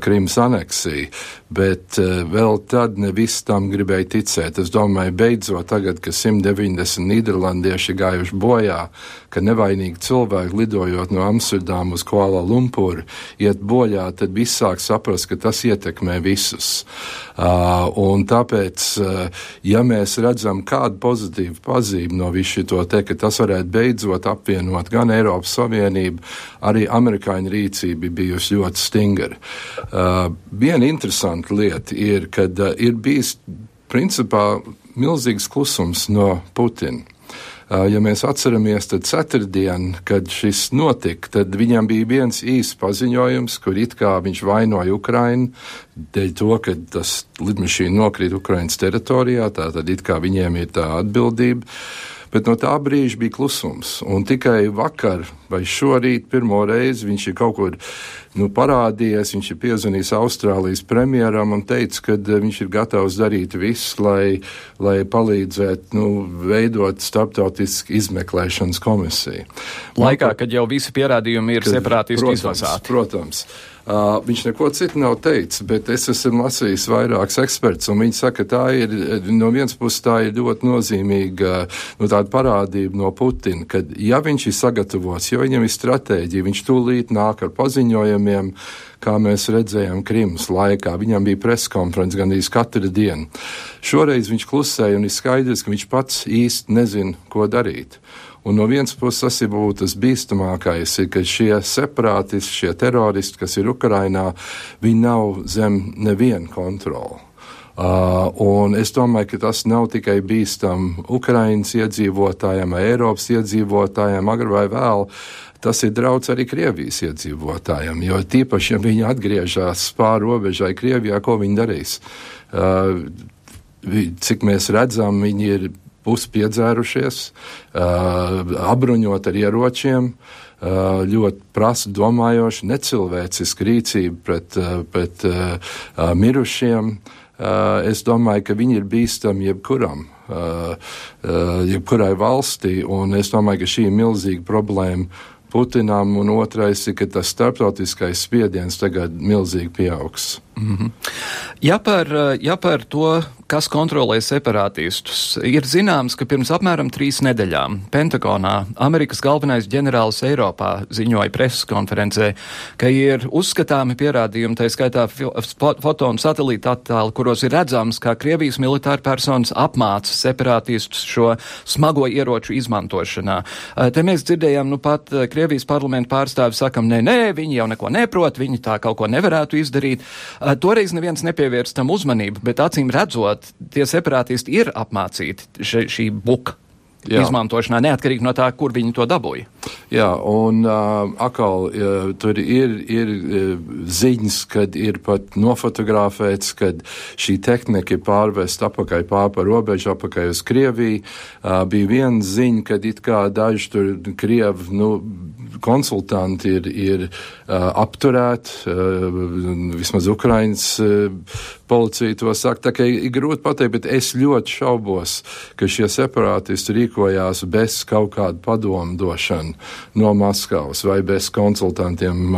Krimas 0.00 0.36
aneksiju, 0.38 1.10
bet 1.50 1.98
vēl 1.98 2.60
tad 2.68 2.98
ne 2.98 3.12
visi 3.12 3.44
tam 3.44 3.70
gribēja 3.70 4.08
ticēt. 4.16 4.58
Es 4.58 4.70
domāju, 4.70 5.12
beidzot 5.12 5.66
tagad, 5.68 6.00
ka 6.00 6.10
190 6.10 7.06
nīderlandieši 7.06 7.94
gājuši 7.94 8.36
bojā, 8.36 8.88
ka 9.30 9.40
nevainīgi 9.40 10.00
cilvēki 10.00 10.56
lidojot 10.56 11.10
no 11.10 11.22
Amsterdām 11.26 11.92
uz 11.92 12.04
Kuala 12.04 12.40
Lumpuru 12.42 13.02
iet 13.38 13.60
bojā, 13.60 14.10
tad 14.16 14.32
viss 14.34 14.60
sāk 14.60 14.80
saprast, 14.80 15.28
ka 15.30 15.36
tas 15.36 15.64
ietekmē 15.64 16.20
visus. 16.22 16.84
Un 17.36 18.26
tāpēc, 18.28 18.86
ja 19.64 19.82
mēs 19.86 20.18
redzam 20.20 20.62
kādu 20.66 20.98
pozitīvu 21.02 21.60
pazīmi 21.64 22.18
no 22.18 22.30
visu 22.34 22.66
šo 22.70 22.84
te, 22.84 23.02
ka 23.06 23.14
tas 23.14 23.40
varētu 23.40 23.70
beidzot 23.70 24.26
apvienot 24.26 24.90
gan 24.92 25.10
Eiropas 25.14 25.54
Savienību, 25.58 26.22
arī 26.66 26.86
amerikāņu 26.90 27.50
rīcība 27.90 28.10
bijusi 28.14 28.56
ļoti 28.58 28.78
stingra. 28.78 29.36
Uh, 29.90 30.32
viena 30.52 30.86
interesanta 30.86 31.54
lieta 31.54 31.94
ir, 31.94 32.30
ka 32.30 32.46
uh, 32.46 32.74
ir 32.78 32.94
bijis 32.94 33.36
principā 33.90 34.60
milzīgs 34.96 35.48
klusums 35.50 36.08
no 36.08 36.42
Putina. 36.54 37.04
Ja 37.70 38.00
mēs 38.02 38.24
atceramies, 38.26 38.88
tad 38.90 39.04
ceturtdien, 39.06 39.92
kad 40.02 40.26
šis 40.26 40.72
notika, 40.74 41.28
tad 41.36 41.54
viņam 41.54 41.86
bija 41.86 42.08
viens 42.10 42.40
īsts 42.42 42.74
paziņojums, 42.80 43.58
kur 43.62 43.78
it 43.78 43.94
kā 43.94 44.16
viņš 44.24 44.40
vainoja 44.42 44.90
Ukrainu 44.90 45.52
dēļ 45.94 46.32
to, 46.34 46.50
ka 46.64 46.74
tas 46.90 47.12
lidmašīna 47.38 47.94
nokrīt 47.94 48.34
Ukrainas 48.34 48.74
teritorijā, 48.74 49.46
tātad 49.54 49.86
it 49.86 50.02
kā 50.02 50.18
viņiem 50.18 50.58
ir 50.58 50.74
tā 50.74 50.88
atbildība. 50.98 51.62
Bet 52.30 52.46
no 52.46 52.54
tā 52.54 52.70
brīža 52.78 53.18
bija 53.18 53.34
klusums. 53.34 53.98
Un 54.06 54.22
tikai 54.26 54.68
vakar 54.74 55.24
vai 55.50 55.64
šorīt 55.66 56.28
pirmo 56.30 56.62
reizi 56.68 57.08
viņš 57.08 57.26
ir 57.26 57.36
kaut 57.40 57.56
kur 57.58 57.78
nu, 58.38 58.48
parādījies. 58.54 59.34
Viņš 59.34 59.50
ir 59.54 59.58
piezvanījis 59.64 60.12
Austrālijas 60.18 60.84
premjeram 60.86 61.54
un 61.56 61.64
teica, 61.66 62.04
ka 62.06 62.16
eh, 62.18 62.36
viņš 62.44 62.60
ir 62.64 62.70
gatavs 62.76 63.18
darīt 63.20 63.56
visu, 63.58 64.04
lai, 64.06 64.40
lai 64.82 65.00
palīdzētu 65.08 65.98
nu, 65.98 66.06
veidot 66.50 67.02
starptautisku 67.02 67.96
izmeklēšanas 67.98 68.82
komisiju. 68.82 69.48
Laikā, 70.00 70.34
kad 70.38 70.52
jau 70.52 70.66
visi 70.70 70.94
pierādījumi 70.96 71.60
ir 71.60 71.68
separātisti 71.68 72.38
izvasāti. 72.38 72.88
Protams. 72.90 73.44
Uh, 73.90 74.20
viņš 74.26 74.42
neko 74.44 74.68
citu 74.76 75.00
nav 75.00 75.14
teicis, 75.24 75.62
bet 75.66 75.88
es 75.90 76.04
esmu 76.12 76.44
lasījis 76.44 76.84
vairākus 76.92 77.40
ekspertus, 77.40 77.88
un 77.90 78.02
viņi 78.04 78.14
saka, 78.14 78.44
ka 78.44 78.50
tā 78.52 78.64
ir 78.76 78.92
no 79.32 79.48
vienas 79.50 79.72
puses 79.74 80.02
tā 80.04 80.18
ir 80.26 80.36
ļoti 80.36 80.68
nozīmīga 80.68 81.54
nu, 81.98 82.10
parādība 82.30 83.00
no 83.00 83.10
Putina, 83.16 83.64
ka 83.64 83.80
ja 83.96 84.20
viņš 84.22 84.46
ir 84.46 84.56
sagatavots, 84.58 85.30
ja 85.32 85.40
viņam 85.40 85.64
ir 85.64 85.72
stratēģija, 85.74 86.46
viņš 86.46 86.62
tūlīt 86.68 87.14
nāk 87.16 87.42
ar 87.46 87.54
paziņojumiem, 88.20 88.54
kā 89.00 89.16
mēs 89.18 89.48
redzējām 89.48 90.02
Krimas 90.04 90.48
laikā. 90.50 90.96
Viņam 90.98 91.24
bija 91.24 91.40
preskonferences 91.40 92.18
gandrīz 92.18 92.50
katru 92.50 92.90
dienu. 92.90 93.28
Šoreiz 93.80 94.30
viņš 94.30 94.46
klusēja 94.46 94.96
un 94.96 95.04
ir 95.04 95.10
skaidrs, 95.10 95.62
ka 95.62 95.70
viņš 95.70 95.86
pats 95.88 96.26
īsti 96.26 96.72
nezina, 96.72 97.16
ko 97.28 97.46
darīt. 97.46 97.98
Un 98.44 98.56
no 98.56 98.66
vienas 98.66 98.94
puses 98.96 99.20
tas 99.20 99.40
ir 99.42 99.50
būtu 99.52 99.84
tas 99.84 99.94
bīstamākais, 99.94 100.98
ir, 101.02 101.08
ka 101.12 101.20
šie 101.20 101.60
separātisti, 101.60 102.62
šie 102.62 102.72
teroristi, 102.72 103.38
kas 103.38 103.58
ir 103.58 103.68
Ukrainā, 103.68 104.32
viņi 104.80 105.00
nav 105.00 105.42
zem 105.44 105.92
neviena 105.96 106.48
kontrola. 106.48 107.20
Uh, 107.80 108.26
un 108.44 108.74
es 108.76 108.90
domāju, 108.92 109.28
ka 109.30 109.38
tas 109.46 109.62
nav 109.64 109.86
tikai 109.92 110.18
bīstam 110.20 111.04
Ukraiņas 111.08 111.70
iedzīvotājiem, 111.78 112.74
Eiropas 112.76 113.28
iedzīvotājiem, 113.32 114.28
agrāk 114.28 114.52
vai 114.52 114.64
vēl. 114.68 115.06
Tas 115.60 115.82
ir 115.84 115.92
draudz 115.92 116.30
arī 116.32 116.46
Krievijas 116.48 117.02
iedzīvotājiem, 117.04 118.00
jo 118.06 118.20
tīpaši, 118.32 118.72
ja 118.72 118.80
viņi 118.80 119.04
atgriežas 119.10 119.82
pāri 119.98 120.24
robežai 120.24 120.72
Krievijā, 120.76 121.20
ko 121.20 121.36
viņi 121.40 121.58
darīs? 121.58 121.98
Uh, 122.48 123.04
cik 124.24 124.44
mēs 124.48 124.70
redzam, 124.72 125.20
viņi 125.24 125.50
ir 125.52 125.66
puspiedzērušies, 126.08 127.18
uh, 127.76 128.40
apbruņot 128.72 129.28
ar 129.28 129.36
ieročiem, 129.36 130.12
uh, 130.14 131.02
ļoti 131.04 131.44
prasa 131.52 131.92
domājoši, 131.92 132.68
necilvēciska 132.70 133.66
rīcība 133.68 134.20
pret, 134.24 134.56
uh, 134.56 134.80
pret 134.88 135.26
uh, 135.28 135.74
mirušiem. 136.16 136.94
Uh, 137.40 137.84
es 137.88 138.00
domāju, 138.04 138.46
ka 138.48 138.56
viņi 138.56 138.80
ir 138.80 138.88
bīstami 138.88 139.46
jebkuram, 139.48 140.06
uh, 140.28 140.72
uh, 140.76 141.60
jebkurai 141.68 142.12
valstī, 142.20 142.80
un 142.84 143.16
es 143.16 143.32
domāju, 143.32 143.62
ka 143.62 143.70
šī 143.76 143.86
ir 143.88 143.94
milzīga 143.96 144.44
problēma 144.48 145.08
Putinam, 145.50 146.14
un 146.20 146.30
otrais 146.36 146.86
ir, 146.86 146.94
ka 146.98 147.08
tas 147.10 147.32
starptautiskais 147.34 148.22
spiediens 148.26 148.78
tagad 148.78 149.14
milzīgi 149.18 149.72
pieaugs. 149.80 150.36
Mm 150.60 150.76
-hmm. 150.76 150.90
ja, 151.60 151.78
par, 151.78 152.06
ja 152.40 152.56
par 152.56 152.84
to 152.84 153.22
kas 153.50 153.66
kontrolē 153.70 154.20
separātistus. 154.22 155.34
Ir 155.46 155.66
zināms, 155.66 156.14
ka 156.18 156.26
pirms 156.28 156.52
apmēram 156.54 156.90
trīs 156.94 157.18
nedēļām 157.26 157.80
Pentagonā 157.90 158.54
Amerikas 158.78 159.22
galvenais 159.24 159.66
ģenerālis 159.70 160.22
Eiropā 160.28 160.84
ziņoja 160.94 161.32
preses 161.34 161.66
konferencē, 161.68 162.30
ka 162.78 162.90
ir 162.94 163.26
uzskatāmi 163.26 163.96
pierādījumi, 163.98 164.54
tā 164.58 164.68
skaitā 164.70 165.08
foto 165.10 166.10
un 166.10 166.20
satelīta 166.22 166.76
attēli, 166.76 167.14
kuros 167.16 167.42
ir 167.46 167.54
redzams, 167.56 167.98
kā 168.02 168.14
Krievijas 168.20 168.60
militāra 168.62 169.02
personas 169.02 169.50
apmāca 169.56 170.14
separātistus 170.14 171.02
šo 171.10 171.32
smago 171.64 172.06
ieroču 172.06 172.54
izmantošanā. 172.54 173.40
Te 173.96 174.06
mēs 174.06 174.22
dzirdējām, 174.28 174.70
nu 174.70 174.78
pat 174.78 175.10
Krievijas 175.32 175.66
parlamenta 175.66 176.14
pārstāvi 176.14 176.58
sakam, 176.58 176.86
nē, 176.90 177.02
nē, 177.02 177.18
viņi 177.40 177.58
jau 177.58 177.66
neko 177.74 177.90
neprot, 177.98 178.38
viņi 178.38 178.62
tā 178.62 178.78
kaut 178.78 179.00
ko 179.02 179.10
nevarētu 179.10 179.58
izdarīt. 179.58 180.06
Toreiz 180.56 180.94
neviens 180.96 181.22
nepievērs 181.26 181.74
tam 181.76 181.92
uzmanību, 181.92 182.42
bet 182.46 182.62
acīm 182.64 182.90
redzot, 182.94 183.52
tie 183.74 183.86
separātisti 183.86 184.56
ir 184.60 184.72
apmācīti 184.74 185.64
še, 185.64 185.84
šī 185.90 186.10
buka. 186.10 186.56
Jā. 187.08 187.22
izmantošanā, 187.24 187.78
neatkarīgi 187.80 188.24
no 188.24 188.34
tā, 188.36 188.44
kur 188.52 188.74
viņi 188.76 188.92
to 188.96 189.06
dabūja. 189.08 189.46
Jā, 189.92 190.10
un 190.20 190.60
uh, 190.66 191.08
atkal 191.22 191.64
uh, 191.70 192.10
tur 192.20 192.36
ir, 192.38 192.74
ir 192.92 193.12
ziņas, 193.88 194.36
kad 194.52 194.76
ir 194.76 195.00
pat 195.04 195.38
nofotografēts, 195.40 196.52
kad 196.58 196.84
šī 197.20 197.38
tehnika 197.46 197.96
ir 197.96 198.04
pārvest 198.04 198.62
apakaļ 198.68 199.06
pār 199.08 199.32
pa 199.32 199.46
robežu, 199.48 199.94
apakaļ 199.94 200.34
uz 200.34 200.44
Krieviju. 200.44 201.00
Uh, 201.40 201.62
bija 201.70 201.88
viena 201.88 202.24
ziņa, 202.24 202.66
kad 202.68 202.84
it 202.84 203.00
kā 203.04 203.24
daži 203.32 203.72
tur 203.72 203.90
Krievi, 204.20 204.68
nu, 204.76 204.92
konsultanti 205.60 206.54
ir, 206.58 206.68
ir 206.68 207.06
uh, 207.06 207.70
apturēti, 207.80 208.70
uh, 208.70 209.20
vismaz 209.80 210.08
Ukraiņas 210.10 210.66
uh, 210.84 211.48
policija 211.70 212.16
to 212.18 212.34
saka. 212.34 212.68
Tā 212.68 212.74
kā 212.76 212.86
ir 212.86 213.10
grūti 213.14 213.44
pateikt, 213.44 213.74
bet 213.78 213.88
es 213.90 214.12
ļoti 214.18 214.60
šaubos, 214.60 215.20
ka 215.58 215.68
šie 215.70 215.88
separātisti 215.90 216.74
rīkojās 216.90 217.44
bez 217.46 217.84
kaut 217.84 218.14
kāda 218.16 218.38
padomu 218.42 218.96
došana 218.96 219.54
no 219.94 220.14
Maskavas 220.14 220.84
vai 220.84 221.02
bez 221.02 221.30
konsultantiem. 221.30 222.34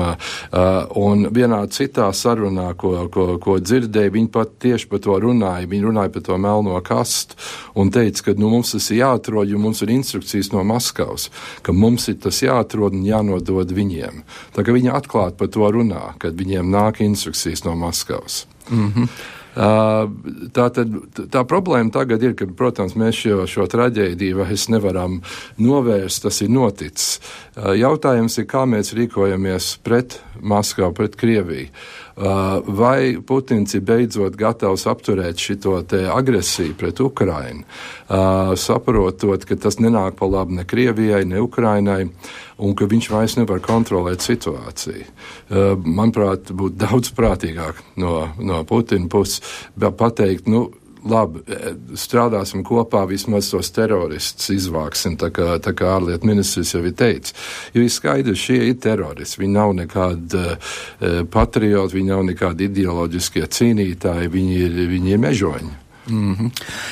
Un 0.97 1.27
vienā 1.33 1.67
citā 1.69 2.13
sarunā, 2.13 2.75
ko, 2.77 3.09
ko, 3.11 3.39
ko 3.39 3.59
dzirdēju, 3.59 4.13
viņi 4.13 4.31
pat 4.33 4.59
tieši 4.61 4.89
par 4.89 5.01
to 5.01 5.19
runāja. 5.19 5.69
Viņi 5.69 5.87
runāja 5.89 6.13
par 6.13 6.23
to 6.23 6.39
melno 6.39 6.81
kastu 6.85 7.37
un 7.75 7.91
teica, 7.91 8.23
ka 8.23 8.37
nu, 8.37 8.51
mums 8.51 8.73
tas 8.73 8.91
ir 8.91 9.03
jāatrod, 9.03 9.49
jo 9.49 9.59
mums 9.59 9.83
ir 9.83 9.91
instrukcijas 9.91 10.53
no 10.53 10.65
Maskavas, 10.65 11.31
ka 11.63 11.73
mums 11.73 12.09
ir 12.09 12.21
tas 12.23 12.43
jāatrod 12.43 12.93
un 12.93 13.07
jānodod 13.07 13.73
viņiem. 13.73 14.23
Tā 14.55 14.65
kā 14.65 14.75
viņi 14.75 14.93
atklāti 14.93 15.39
par 15.39 15.53
to 15.53 15.69
runā, 15.73 16.13
kad 16.19 16.37
viņiem 16.37 16.71
nāk 16.73 17.03
instrukcijas 17.05 17.65
no 17.65 17.77
Maskavas. 17.77 18.47
Mm 18.71 18.93
-hmm. 18.93 19.09
Tā, 19.53 20.67
tad, 20.73 20.95
tā 21.29 21.43
problēma 21.45 21.93
tagad 21.93 22.23
ir, 22.25 22.33
ka, 22.39 22.47
protams, 22.57 22.95
mēs 22.97 23.19
šo, 23.21 23.43
šo 23.51 23.67
traģēdiju 23.69 24.39
vairs 24.41 24.69
nevaram 24.73 25.19
novērst, 25.61 26.23
tas 26.25 26.41
ir 26.41 26.53
noticis. 26.53 27.19
Jautājums 27.57 28.39
ir, 28.41 28.49
kā 28.49 28.65
mēs 28.69 28.95
rīkojamies 28.97 29.75
pret 29.85 30.23
Maskavu, 30.41 30.95
pret 30.97 31.19
Krieviju. 31.21 31.69
Uh, 32.13 32.61
vai 32.67 33.17
Putins 33.27 33.73
ir 33.73 33.81
beidzot 33.89 34.37
gatavs 34.37 34.85
apturēt 34.91 35.41
šo 35.41 35.79
agresiju 36.13 36.75
pret 36.77 37.01
Ukrainu, 37.01 37.65
uh, 37.65 38.53
saprotot, 38.53 39.47
ka 39.49 39.57
tas 39.57 39.79
nenāk 39.81 40.19
pa 40.19 40.29
labu 40.29 40.59
ne 40.59 40.67
Krievijai, 40.69 41.25
ne 41.25 41.41
Ukrainai, 41.41 42.11
un 42.61 42.77
ka 42.77 42.85
viņš 42.85 43.09
vairs 43.09 43.39
nevar 43.39 43.65
kontrolēt 43.65 44.21
situāciju. 44.21 45.09
Uh, 45.49 45.73
manuprāt, 45.81 46.53
būtu 46.53 46.77
daudz 46.85 47.15
prātīgāk 47.17 47.81
no, 47.97 48.29
no 48.39 48.61
Putina 48.69 49.09
puses 49.09 49.41
pateikt, 49.77 50.53
nu, 50.53 50.69
labi, 51.09 51.43
e, 51.47 51.75
strādāsim 51.99 52.63
kopā, 52.67 53.03
vismaz 53.11 53.51
tos 53.53 53.71
teroristus 53.75 54.51
izvāksim, 54.55 55.17
tā 55.21 55.33
kā, 55.35 55.57
tā 55.63 55.75
kā 55.77 55.93
ārlietu 55.97 56.29
ministrs 56.29 56.75
jau 56.75 56.83
ir 56.87 56.97
teicis. 56.99 57.37
Jo 57.75 57.85
ir 57.85 57.93
skaidrs, 57.93 58.41
šie 58.41 58.61
ir 58.71 58.81
teroristi. 58.83 59.43
Viņi 59.43 59.55
nav 59.57 59.75
nekādi 59.77 60.41
uh, 60.41 61.23
patrioti, 61.33 61.99
viņi 61.99 62.13
nav 62.13 62.27
nekādi 62.29 62.69
ideoloģiskie 62.71 63.47
cīnītāji, 63.47 64.33
viņi 64.33 64.59
ir, 64.67 64.83
viņi 64.93 65.17
ir 65.17 65.23
mežoņi. 65.23 65.73
Mm 66.11 66.35
-hmm. 66.35 66.51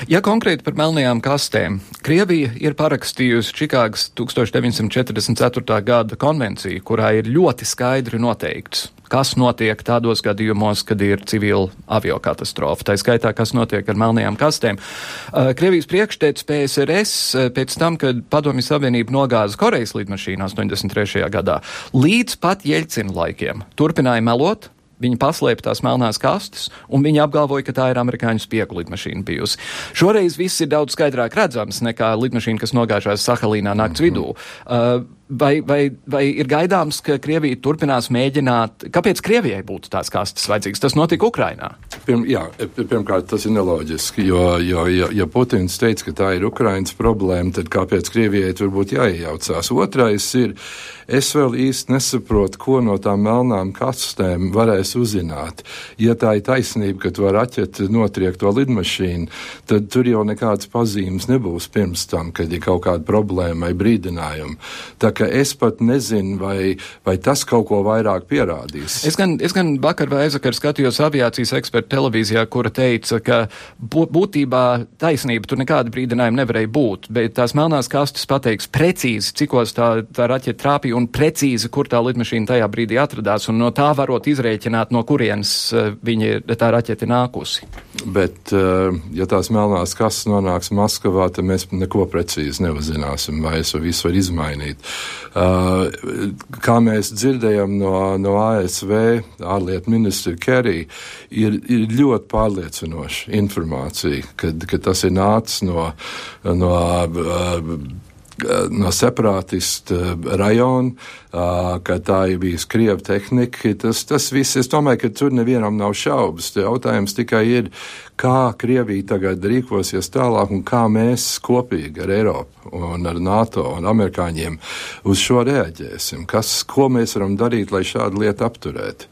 Ja 0.09 0.21
konkrēti 0.21 0.63
par 0.63 0.75
melnajām 0.75 1.21
kastēm, 1.21 1.81
Krievija 2.03 2.51
ir 2.61 2.75
parakstījusi 2.75 3.55
Čikāgas 3.55 4.11
1944. 4.15 5.83
gada 5.83 6.17
konvenciju, 6.17 6.83
kurā 6.83 7.19
ir 7.19 7.25
ļoti 7.27 7.65
skaidri 7.65 8.19
noteikts, 8.19 8.93
kas 9.11 9.35
notiek 9.41 9.83
tādos 9.87 10.23
gadījumos, 10.25 10.85
kad 10.87 11.03
ir 11.05 11.25
civila 11.29 11.69
aviokatastrofa. 11.91 12.87
Tā 12.91 12.97
skaitā, 13.01 13.35
kas 13.37 13.55
notiek 13.57 13.87
ar 13.89 14.01
melnajām 14.01 14.39
kastēm. 14.41 14.81
Uh, 14.81 15.53
Krievijas 15.59 15.89
priekšteicis 15.91 16.47
PSRS 16.49 17.15
uh, 17.35 17.49
pēc 17.55 17.79
tam, 17.81 17.99
kad 18.01 18.25
Padomju 18.31 18.65
Savienība 18.67 19.15
nogāza 19.15 19.59
Korejas 19.61 19.97
lidmašīnu 19.99 20.47
83. 20.47 21.27
gadā, 21.33 21.61
līdz 21.97 22.39
pat 22.43 22.67
Jeļcina 22.69 23.17
laikiem 23.17 23.67
turpināja 23.79 24.25
melot, 24.25 24.71
Viņi 25.01 25.17
paslēpa 25.21 25.65
tās 25.65 25.81
melnās 25.85 26.21
kastes, 26.21 26.69
un 26.93 27.05
viņi 27.05 27.23
apgalvoja, 27.25 27.65
ka 27.65 27.75
tā 27.77 27.87
ir 27.93 28.01
amerikāņu 28.03 28.43
spiegu 28.45 28.77
lidmašīna 28.81 29.25
bijusi. 29.25 29.57
Šoreiz 29.97 30.37
viss 30.37 30.61
ir 30.61 30.69
daudz 30.75 30.93
skaidrāk 30.97 31.37
redzams 31.39 31.81
nekā 31.87 32.13
lidmašīna, 32.21 32.61
kas 32.61 32.77
nogāžās 32.77 33.25
Sahalīnā 33.25 33.73
nakts 33.73 34.03
mm 34.03 34.05
-hmm. 34.05 34.11
vidū. 34.11 34.27
Uh, 34.67 35.07
vai, 35.31 35.61
vai, 35.67 35.81
vai 36.11 36.25
ir 36.31 36.49
gaidāms, 36.51 37.01
ka 37.05 37.19
Krievija 37.23 37.59
turpinās 37.63 38.11
mēģināt, 38.13 38.89
kāpēc 38.95 39.23
Krievijai 39.25 39.63
būtu 39.67 39.93
tās 39.93 40.11
kastes 40.13 40.49
vajadzīgas? 40.51 40.83
Tas 40.83 40.97
notika 40.99 41.29
Ukrainā. 41.29 41.73
Pirm, 42.07 42.25
jā, 42.29 42.47
pirmkārt, 42.77 43.29
tas 43.31 43.47
ir 43.47 43.55
neloģiski, 43.55 44.27
jo, 44.27 44.45
jo 44.65 44.87
ja, 44.91 45.11
ja 45.15 45.29
Putins 45.31 45.79
teica, 45.81 46.09
ka 46.09 46.17
tā 46.23 46.33
ir 46.39 46.47
Ukrainas 46.49 46.97
problēma, 46.99 47.55
tad 47.61 47.71
kāpēc 47.73 48.11
Krievijai 48.13 48.55
tur 48.59 48.73
būtu 48.75 48.99
jāiejaucās? 48.99 49.73
Otrais 49.75 50.27
ir, 50.41 50.57
es 51.11 51.31
vēl 51.35 51.57
īsti 51.67 51.95
nesaprotu, 51.95 52.61
ko 52.61 52.79
no 52.85 52.97
tām 53.03 53.25
melnām 53.27 53.73
kastēm 53.77 54.51
varēs 54.55 54.95
uzzināt. 54.99 55.65
Ja 56.01 56.15
tā 56.19 56.37
ir 56.39 56.45
taisnība, 56.47 57.07
ka 57.07 57.13
to 57.15 57.31
raķeti 57.35 57.89
notriek 57.93 58.39
to 58.41 58.53
lidmašīnu, 58.55 59.29
tad 59.71 59.91
tur 59.93 60.09
jau 60.09 60.23
nekādas 60.27 60.71
pazīmes 60.71 61.29
nebūs 61.31 61.69
pirms 61.73 62.07
tam, 62.11 62.31
kad 62.37 62.53
ir 62.53 62.63
kaut 62.65 62.85
kāda 62.87 63.05
problēma 63.07 63.69
vai 63.69 63.77
brīdinājuma. 63.77 64.57
Tā 65.03 65.13
ka 65.17 65.27
es 65.27 65.53
pat 65.59 65.83
nezinu, 65.85 66.39
vai, 66.41 66.77
vai 67.07 67.17
tas 67.23 67.45
kaut 67.49 67.69
ko 67.71 67.83
vairāk 67.87 68.29
pierādīs. 68.31 69.03
Es 69.09 69.19
gan, 69.19 69.37
es 69.43 69.55
gan 69.57 69.75
vakar 69.83 70.11
vai 70.13 70.25
aizvakar 70.27 70.57
skatījos 70.57 71.01
aviācijas 71.05 71.55
ekspertu 71.59 71.91
televīzijā, 71.97 72.45
kura 72.51 72.73
teica, 72.75 73.21
ka 73.25 73.41
būtībā 73.81 74.65
taisnība 75.01 75.51
tur 75.51 75.61
nekāda 75.61 75.93
brīdinājuma 75.93 76.43
nevarēja 76.43 76.71
būt, 76.73 77.11
bet 77.13 77.37
tās 77.39 77.57
melnās 77.59 77.91
kastes 77.91 78.29
pateiks 78.31 78.71
precīzi, 78.71 79.35
cikos 79.43 79.75
tā, 79.77 79.91
tā 80.15 80.29
raķeta 80.31 80.61
trāpīja 80.61 81.00
un 81.01 81.09
precīzi, 81.13 81.71
kur 81.73 81.89
tā 81.91 82.01
lidmašīna 82.05 82.53
tajā 82.53 82.69
brīdī 82.73 82.99
atradās, 83.01 83.49
un 83.51 83.59
no 83.61 83.71
tā 83.75 83.91
varot 83.97 84.29
izrēķināt, 84.31 84.93
no 84.95 85.03
kurienes 85.09 85.53
uh, 85.75 85.93
viņi, 86.07 86.33
tā 86.61 86.71
raķeta 86.75 87.07
ir 87.07 87.13
nākusi. 87.13 87.69
Bet, 88.05 88.53
uh, 88.57 88.95
ja 89.17 89.27
tās 89.31 89.51
melnās 89.55 89.97
kastes 89.99 90.29
nonāks 90.31 90.73
Maskavā, 90.77 91.31
tad 91.35 91.49
mēs 91.49 91.67
neko 91.73 92.07
precīzi 92.11 92.65
neuzzināsim, 92.67 93.41
vai 93.45 93.61
es 93.63 93.75
visu 93.81 94.09
varu 94.09 94.21
izmainīt. 94.21 94.91
Uh, 95.31 95.89
kā 96.63 96.79
mēs 96.85 97.13
dzirdējam 97.15 97.79
no, 97.81 97.95
no 98.21 98.37
ASV 98.43 98.93
ārlietu 99.41 99.95
ministra 99.95 100.35
Kerry, 100.41 100.85
ir, 101.31 101.59
ir 101.71 101.89
ļoti 101.95 102.31
pārliecinoša 102.31 103.35
informācija, 103.41 104.25
kad, 104.41 104.69
kad 104.71 104.87
tas 104.91 105.05
ir 105.07 105.15
nācis 105.17 105.65
no, 105.67 105.91
no 106.45 106.77
no 108.71 108.93
separātistu 108.95 109.99
rajona, 110.41 110.93
ka 111.31 111.99
tā 112.03 112.21
ir 112.33 112.41
bijusi 112.43 112.69
krieva 112.71 112.99
tehnika. 112.99 113.75
Tas, 113.79 114.03
tas 114.09 114.31
viss, 114.35 114.59
es 114.59 114.71
domāju, 114.71 115.05
ka 115.05 115.11
tur 115.15 115.35
nevienam 115.35 115.79
nav 115.79 115.95
šaubas. 115.99 116.51
Jautājums 116.57 117.15
tikai 117.15 117.45
ir, 117.49 117.71
kā 118.21 118.53
Krievija 118.59 119.15
tagad 119.15 119.45
rīkosies 119.47 120.11
tālāk 120.13 120.51
un 120.53 120.65
kā 120.67 120.83
mēs 120.93 121.39
kopīgi 121.45 122.03
ar 122.05 122.13
Eiropu 122.13 122.75
un 122.77 123.07
ar 123.09 123.21
NATO 123.23 123.65
un 123.79 123.87
amerikāņiem 123.89 124.59
uz 125.09 125.23
šo 125.23 125.45
reaģēsim. 125.47 126.27
Kas, 126.29 126.51
ko 126.69 126.91
mēs 126.93 127.17
varam 127.17 127.39
darīt, 127.41 127.73
lai 127.73 127.81
šādu 127.87 128.21
lietu 128.21 128.45
apturētu? 128.45 129.09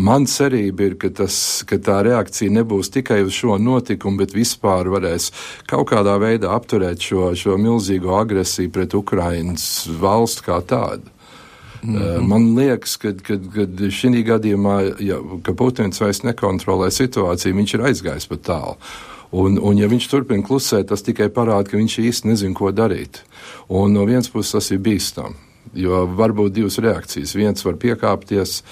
Man 0.00 0.26
cerība 0.30 0.88
ir, 0.88 0.96
ka, 1.00 1.12
tas, 1.20 1.36
ka 1.68 1.80
tā 1.82 2.00
reakcija 2.06 2.52
nebūs 2.60 2.92
tikai 2.94 3.20
uz 3.26 3.36
šo 3.36 3.58
notikumu, 3.60 4.22
bet 4.22 4.34
vispār 4.36 4.88
varēs 4.92 5.30
kaut 5.70 5.90
kādā 5.92 6.16
veidā 6.22 6.54
apturēt 6.56 7.02
šo, 7.04 7.32
šo 7.36 7.58
milzīgo 7.60 8.16
agresiju 8.22 8.72
pret 8.72 8.96
Ukrainas 8.96 9.88
valstu 10.00 10.48
kā 10.48 10.62
tādu. 10.64 11.19
Mm 11.82 11.96
-hmm. 11.96 12.26
Man 12.28 12.54
liekas, 12.56 12.96
ka 12.96 13.08
šī 13.08 14.24
gadījumā, 14.24 15.00
ja, 15.00 15.16
ka 15.42 15.54
Putins 15.54 16.00
vairs 16.00 16.22
nekontrolē 16.22 16.90
situāciju, 16.90 17.56
viņš 17.56 17.74
ir 17.74 17.80
aizgājis 17.80 18.28
pat 18.28 18.42
tālu. 18.42 18.76
Un, 19.30 19.58
un, 19.62 19.78
ja 19.78 19.86
viņš 19.88 20.08
turpina 20.10 20.42
klusēt, 20.42 20.88
tas 20.88 21.02
tikai 21.02 21.28
parāda, 21.28 21.70
ka 21.70 21.76
viņš 21.76 21.98
īsti 21.98 22.28
nezina, 22.28 22.54
ko 22.54 22.70
darīt. 22.70 23.22
Un 23.68 23.92
no 23.92 24.04
vienas 24.04 24.28
puses 24.28 24.52
tas 24.52 24.70
ir 24.70 24.78
bīstami, 24.78 25.34
jo 25.74 26.06
var 26.06 26.32
būt 26.32 26.52
divas 26.52 26.78
reakcijas. 26.78 27.34
Viens 27.34 27.64
var 27.64 27.74
piekāpties, 27.74 28.62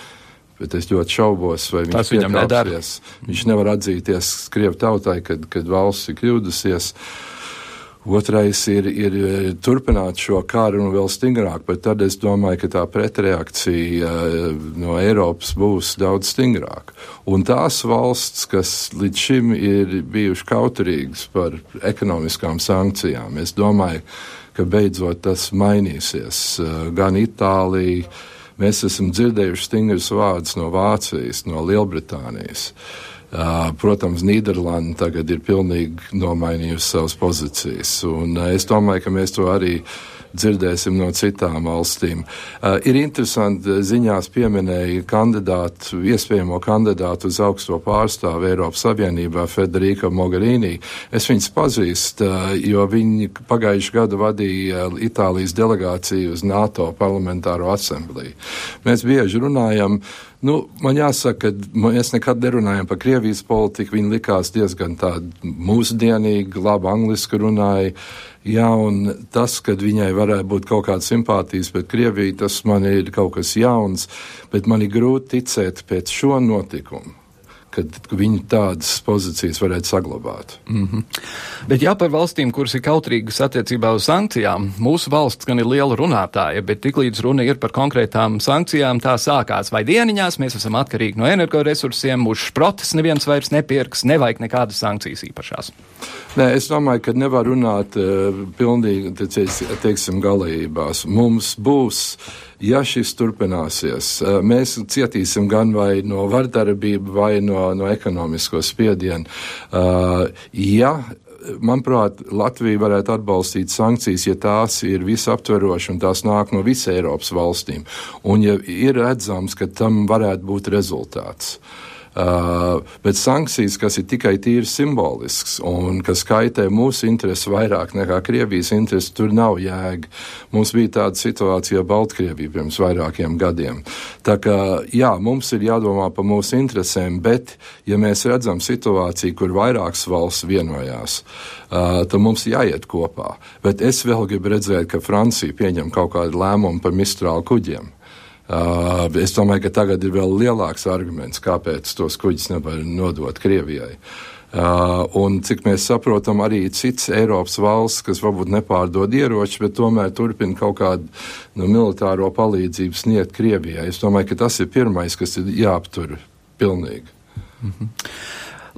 bet 0.58 0.74
es 0.74 0.90
ļoti 0.90 1.10
šaubos, 1.10 1.72
vai 1.72 1.84
viņš 1.84 2.10
viņam 2.10 2.32
nedara. 2.32 2.80
Viņš 3.26 3.46
nevar 3.46 3.66
atzīties 3.66 4.48
Krievu 4.50 4.74
tautai, 4.74 5.20
kad, 5.22 5.46
kad 5.48 5.68
valsts 5.68 6.08
ir 6.08 6.14
kļūdusies. 6.14 6.92
Uh, 6.92 7.37
Otrais 8.08 8.62
ir, 8.72 8.86
ir 8.88 9.12
e, 9.12 9.32
turpināt 9.60 10.16
šo 10.22 10.40
karu 10.48 10.80
un 10.80 10.92
vēl 10.94 11.10
stingrāk, 11.12 11.66
bet 11.68 11.82
tad 11.84 12.00
es 12.00 12.16
domāju, 12.16 12.62
ka 12.62 12.70
tā 12.78 12.84
pretreakcija 12.88 14.08
e, 14.08 14.46
no 14.80 14.94
Eiropas 14.96 15.50
būs 15.58 15.90
daudz 16.00 16.30
stingrāka. 16.32 16.96
Un 17.28 17.44
tās 17.44 17.82
valsts, 17.84 18.46
kas 18.48 18.72
līdz 18.96 19.24
šim 19.26 19.52
ir 19.52 19.98
bijušas 20.08 20.48
kauturīgas 20.48 21.26
par 21.34 21.58
ekonomiskām 21.84 22.62
sankcijām, 22.64 23.36
es 23.44 23.52
domāju, 23.58 24.00
ka 24.56 24.64
beidzot 24.64 25.20
tas 25.28 25.50
mainīsies. 25.52 26.40
E, 26.64 26.70
gan 26.96 27.18
Itālija, 27.20 28.08
mēs 28.56 28.86
esam 28.88 29.12
dzirdējuši 29.12 29.68
stingrus 29.68 30.08
vārdus 30.16 30.56
no 30.56 30.72
Vācijas, 30.72 31.44
no 31.44 31.60
Lielbritānijas. 31.68 32.70
Uh, 32.72 33.07
Protams, 33.28 34.22
Nīderlanda 34.24 34.96
tagad 35.04 35.28
ir 35.30 35.42
pilnīgi 35.44 36.16
nomainījusi 36.16 36.86
savas 36.94 37.16
pozīcijas, 37.20 37.98
un 38.08 38.38
es 38.48 38.64
domāju, 38.68 39.04
ka 39.04 39.12
mēs 39.12 39.36
to 39.36 39.50
arī 39.52 39.82
dzirdēsim 40.36 40.96
no 40.98 41.08
citām 41.16 41.66
valstīm. 41.68 42.24
Uh, 42.24 42.76
ir 42.86 42.98
interesanti, 43.00 43.78
ziņās 43.86 44.30
pieminēja 44.34 45.04
kandidātu, 45.08 46.02
iespējamo 46.12 46.60
kandidātu 46.64 47.30
uz 47.30 47.40
augsto 47.44 47.78
pārstāvu 47.84 48.48
Eiropas 48.50 48.84
Savienībā 48.86 49.46
Federika 49.50 50.10
Mogherini. 50.10 50.76
Es 51.12 51.28
viņus 51.30 51.50
pazīstu, 51.56 52.28
uh, 52.28 52.52
jo 52.58 52.86
viņi 52.90 53.30
pagājuši 53.48 53.94
gadu 53.96 54.20
vadīja 54.20 54.88
Itālijas 55.08 55.56
delegāciju 55.56 56.36
uz 56.36 56.44
NATO 56.46 56.90
parlamentāro 56.98 57.72
asembliju. 57.72 58.36
Mēs 58.86 59.06
bieži 59.08 59.40
runājam, 59.42 60.00
Nu, 60.40 60.68
man 60.84 60.94
jāsaka, 60.94 61.50
ka 61.50 61.78
mēs 61.82 62.12
nekad 62.14 62.38
nerunājam 62.44 62.86
par 62.86 63.00
Krievijas 63.02 63.40
politiku. 63.46 63.96
Viņa 63.96 64.12
likās 64.12 64.52
diezgan 64.54 64.94
tāda 65.00 65.26
mūsdienīga, 65.42 66.62
labi 66.62 66.90
angliski 66.92 67.40
runāja. 67.42 67.94
Jā, 68.46 68.68
un 68.70 69.26
tas, 69.34 69.58
ka 69.64 69.74
viņai 69.74 70.12
varētu 70.14 70.46
būt 70.52 70.68
kaut 70.70 70.86
kāda 70.86 71.02
simpātijas 71.04 71.72
pret 71.74 71.90
Krieviju, 71.90 72.38
tas 72.44 72.62
man 72.70 72.86
ir 72.86 73.10
kaut 73.14 73.34
kas 73.40 73.56
jauns, 73.58 74.06
bet 74.54 74.70
man 74.70 74.86
ir 74.86 74.94
grūti 74.94 75.40
ticēt 75.40 75.82
pēc 75.90 76.14
šo 76.20 76.38
notikumu 76.44 77.18
ka 77.74 77.84
viņi 78.16 78.40
tādas 78.50 78.90
pozīcijas 79.06 79.60
varētu 79.62 79.90
saglabāt. 79.90 80.56
Mm 80.68 80.86
-hmm. 80.86 81.02
Bet 81.68 81.82
jā, 81.82 81.94
par 81.98 82.10
valstīm, 82.10 82.52
kuras 82.52 82.74
ir 82.74 82.82
kautrīgas 82.82 83.40
attiecībā 83.44 83.92
uz 83.94 84.08
sankcijām, 84.08 84.72
mūsu 84.78 85.10
valsts 85.10 85.46
gan 85.46 85.58
ir 85.58 85.66
liela 85.66 85.96
runātāja, 85.96 86.62
bet 86.62 86.80
tiklīdz 86.80 87.22
runa 87.22 87.42
ir 87.42 87.58
par 87.58 87.70
konkrētām 87.70 88.40
sankcijām, 88.40 89.00
tā 89.00 89.14
sākās 89.18 89.72
vai 89.72 89.84
dieniņās, 89.84 90.38
mēs 90.38 90.56
esam 90.56 90.74
atkarīgi 90.74 91.16
no 91.16 91.26
energoresursiem, 91.26 92.20
mūsu 92.20 92.50
šprotas 92.50 92.94
neviens 92.94 93.26
vairs 93.26 93.50
nepirks, 93.50 94.04
nevajag 94.04 94.40
nekādas 94.40 94.78
sankcijas 94.78 95.22
īpašās. 95.22 95.72
Nē, 96.36 96.54
es 96.54 96.68
domāju, 96.70 97.00
ka 97.00 97.12
nevar 97.12 97.46
runāt 97.46 97.96
uh, 97.96 98.46
pilnīgi, 98.58 99.14
teiksim, 99.82 100.20
galējībās. 100.20 101.06
Mums 101.06 101.56
būs 101.58 102.18
ja 102.60 102.82
šis 102.84 103.14
turpināsies, 103.18 104.10
eh, 104.22 104.40
mēs 104.42 104.76
cietīsim 104.90 105.48
gan 105.50 105.72
vai 105.76 106.02
no 106.02 106.26
vardarbību, 106.30 107.14
vai 107.14 107.32
no, 107.44 107.70
no 107.74 107.88
ekonomisko 107.90 108.62
spiedienu. 108.64 109.26
Uh, 109.72 110.28
ja 110.52 110.92
manuprāt, 111.62 112.20
Latvija 112.34 112.80
varētu 112.82 113.14
atbalstīt 113.14 113.72
sankcijas, 113.72 114.26
ja 114.26 114.34
tās 114.34 114.82
ir 114.86 115.06
visaptverošas 115.06 115.94
un 115.94 116.00
tās 116.02 116.24
nāk 116.26 116.52
no 116.52 116.64
visas 116.66 116.92
Eiropas 116.96 117.30
valstīm. 117.32 117.86
Un 118.28 118.42
ja 118.44 118.58
ir 118.66 118.98
redzams, 118.98 119.54
ka 119.56 119.70
tam 119.70 120.06
varētu 120.10 120.48
būt 120.48 120.72
rezultāts. 120.74 121.56
Uh, 121.58 121.87
bet 123.02 123.16
sankcijas, 123.16 123.76
kas 123.78 123.98
ir 124.00 124.06
tikai 124.10 124.34
tīri 124.42 124.66
simbolisks 124.66 125.58
un 125.64 126.00
kas 126.02 126.24
kaitē 126.26 126.66
mūsu 126.72 127.06
intereses 127.06 127.46
vairāk 127.50 127.94
nekā 127.94 128.18
Krievijas 128.26 128.72
intereses, 128.74 129.12
tur 129.14 129.30
nav 129.34 129.60
jēga. 129.62 130.10
Mums 130.54 130.72
bija 130.74 130.94
tāda 130.98 131.20
situācija 131.20 131.84
Baltkrievijā 131.86 132.50
pirms 132.56 132.80
vairākiem 132.82 133.36
gadiem. 133.38 133.82
Tā 134.26 134.38
kā 134.42 134.58
jā, 134.90 135.12
mums 135.22 135.52
ir 135.54 135.68
jādomā 135.68 136.08
par 136.14 136.26
mūsu 136.26 136.58
interesēm, 136.58 137.20
bet 137.22 137.54
ja 137.86 138.00
mēs 138.00 138.26
redzam 138.26 138.62
situāciju, 138.64 139.36
kur 139.38 139.54
vairākas 139.54 140.08
valsts 140.10 140.48
vienojās, 140.48 141.20
tad 141.70 142.18
mums 142.22 142.48
jāiet 142.50 142.88
kopā. 142.90 143.36
Bet 143.62 143.84
es 143.84 144.02
vēl 144.08 144.26
gribu 144.32 144.56
redzēt, 144.56 144.88
ka 144.90 145.02
Francija 145.04 145.54
pieņem 145.54 145.94
kaut 145.94 146.16
kādu 146.16 146.40
lēmumu 146.40 146.82
par 146.82 146.96
mistrālu 146.96 147.46
kuģiem. 147.46 147.92
Uh, 148.48 149.04
es 149.20 149.34
domāju, 149.36 149.66
ka 149.66 149.74
tagad 149.82 150.04
ir 150.04 150.14
vēl 150.14 150.30
lielāks 150.40 150.86
arguments, 150.88 151.42
kāpēc 151.44 151.90
tos 151.98 152.16
kuģus 152.16 152.48
nevar 152.54 152.80
nodot 152.80 153.36
Krievijai. 153.36 153.98
Uh, 154.48 155.04
un 155.20 155.42
cik 155.44 155.66
mēs 155.66 155.84
saprotam, 155.90 156.40
arī 156.40 156.62
cits 156.72 157.10
Eiropas 157.12 157.58
valsts, 157.60 158.00
kas 158.06 158.22
varbūt 158.24 158.48
nepārdod 158.48 159.12
ieroči, 159.12 159.60
bet 159.60 159.76
tomēr 159.76 160.14
turpina 160.16 160.56
kaut 160.56 160.78
kādu 160.80 161.04
nu, 161.60 161.68
militāro 161.68 162.30
palīdzību 162.32 162.96
sniegt 162.96 163.36
Krievijai. 163.36 163.90
Es 163.92 164.00
domāju, 164.00 164.30
ka 164.30 164.40
tas 164.46 164.56
ir 164.64 164.72
pirmais, 164.72 165.18
kas 165.20 165.36
ir 165.36 165.52
jāaptur 165.52 166.16
pilnīgi. 166.56 167.12
Mm 167.60 167.72
-hmm. 167.76 167.88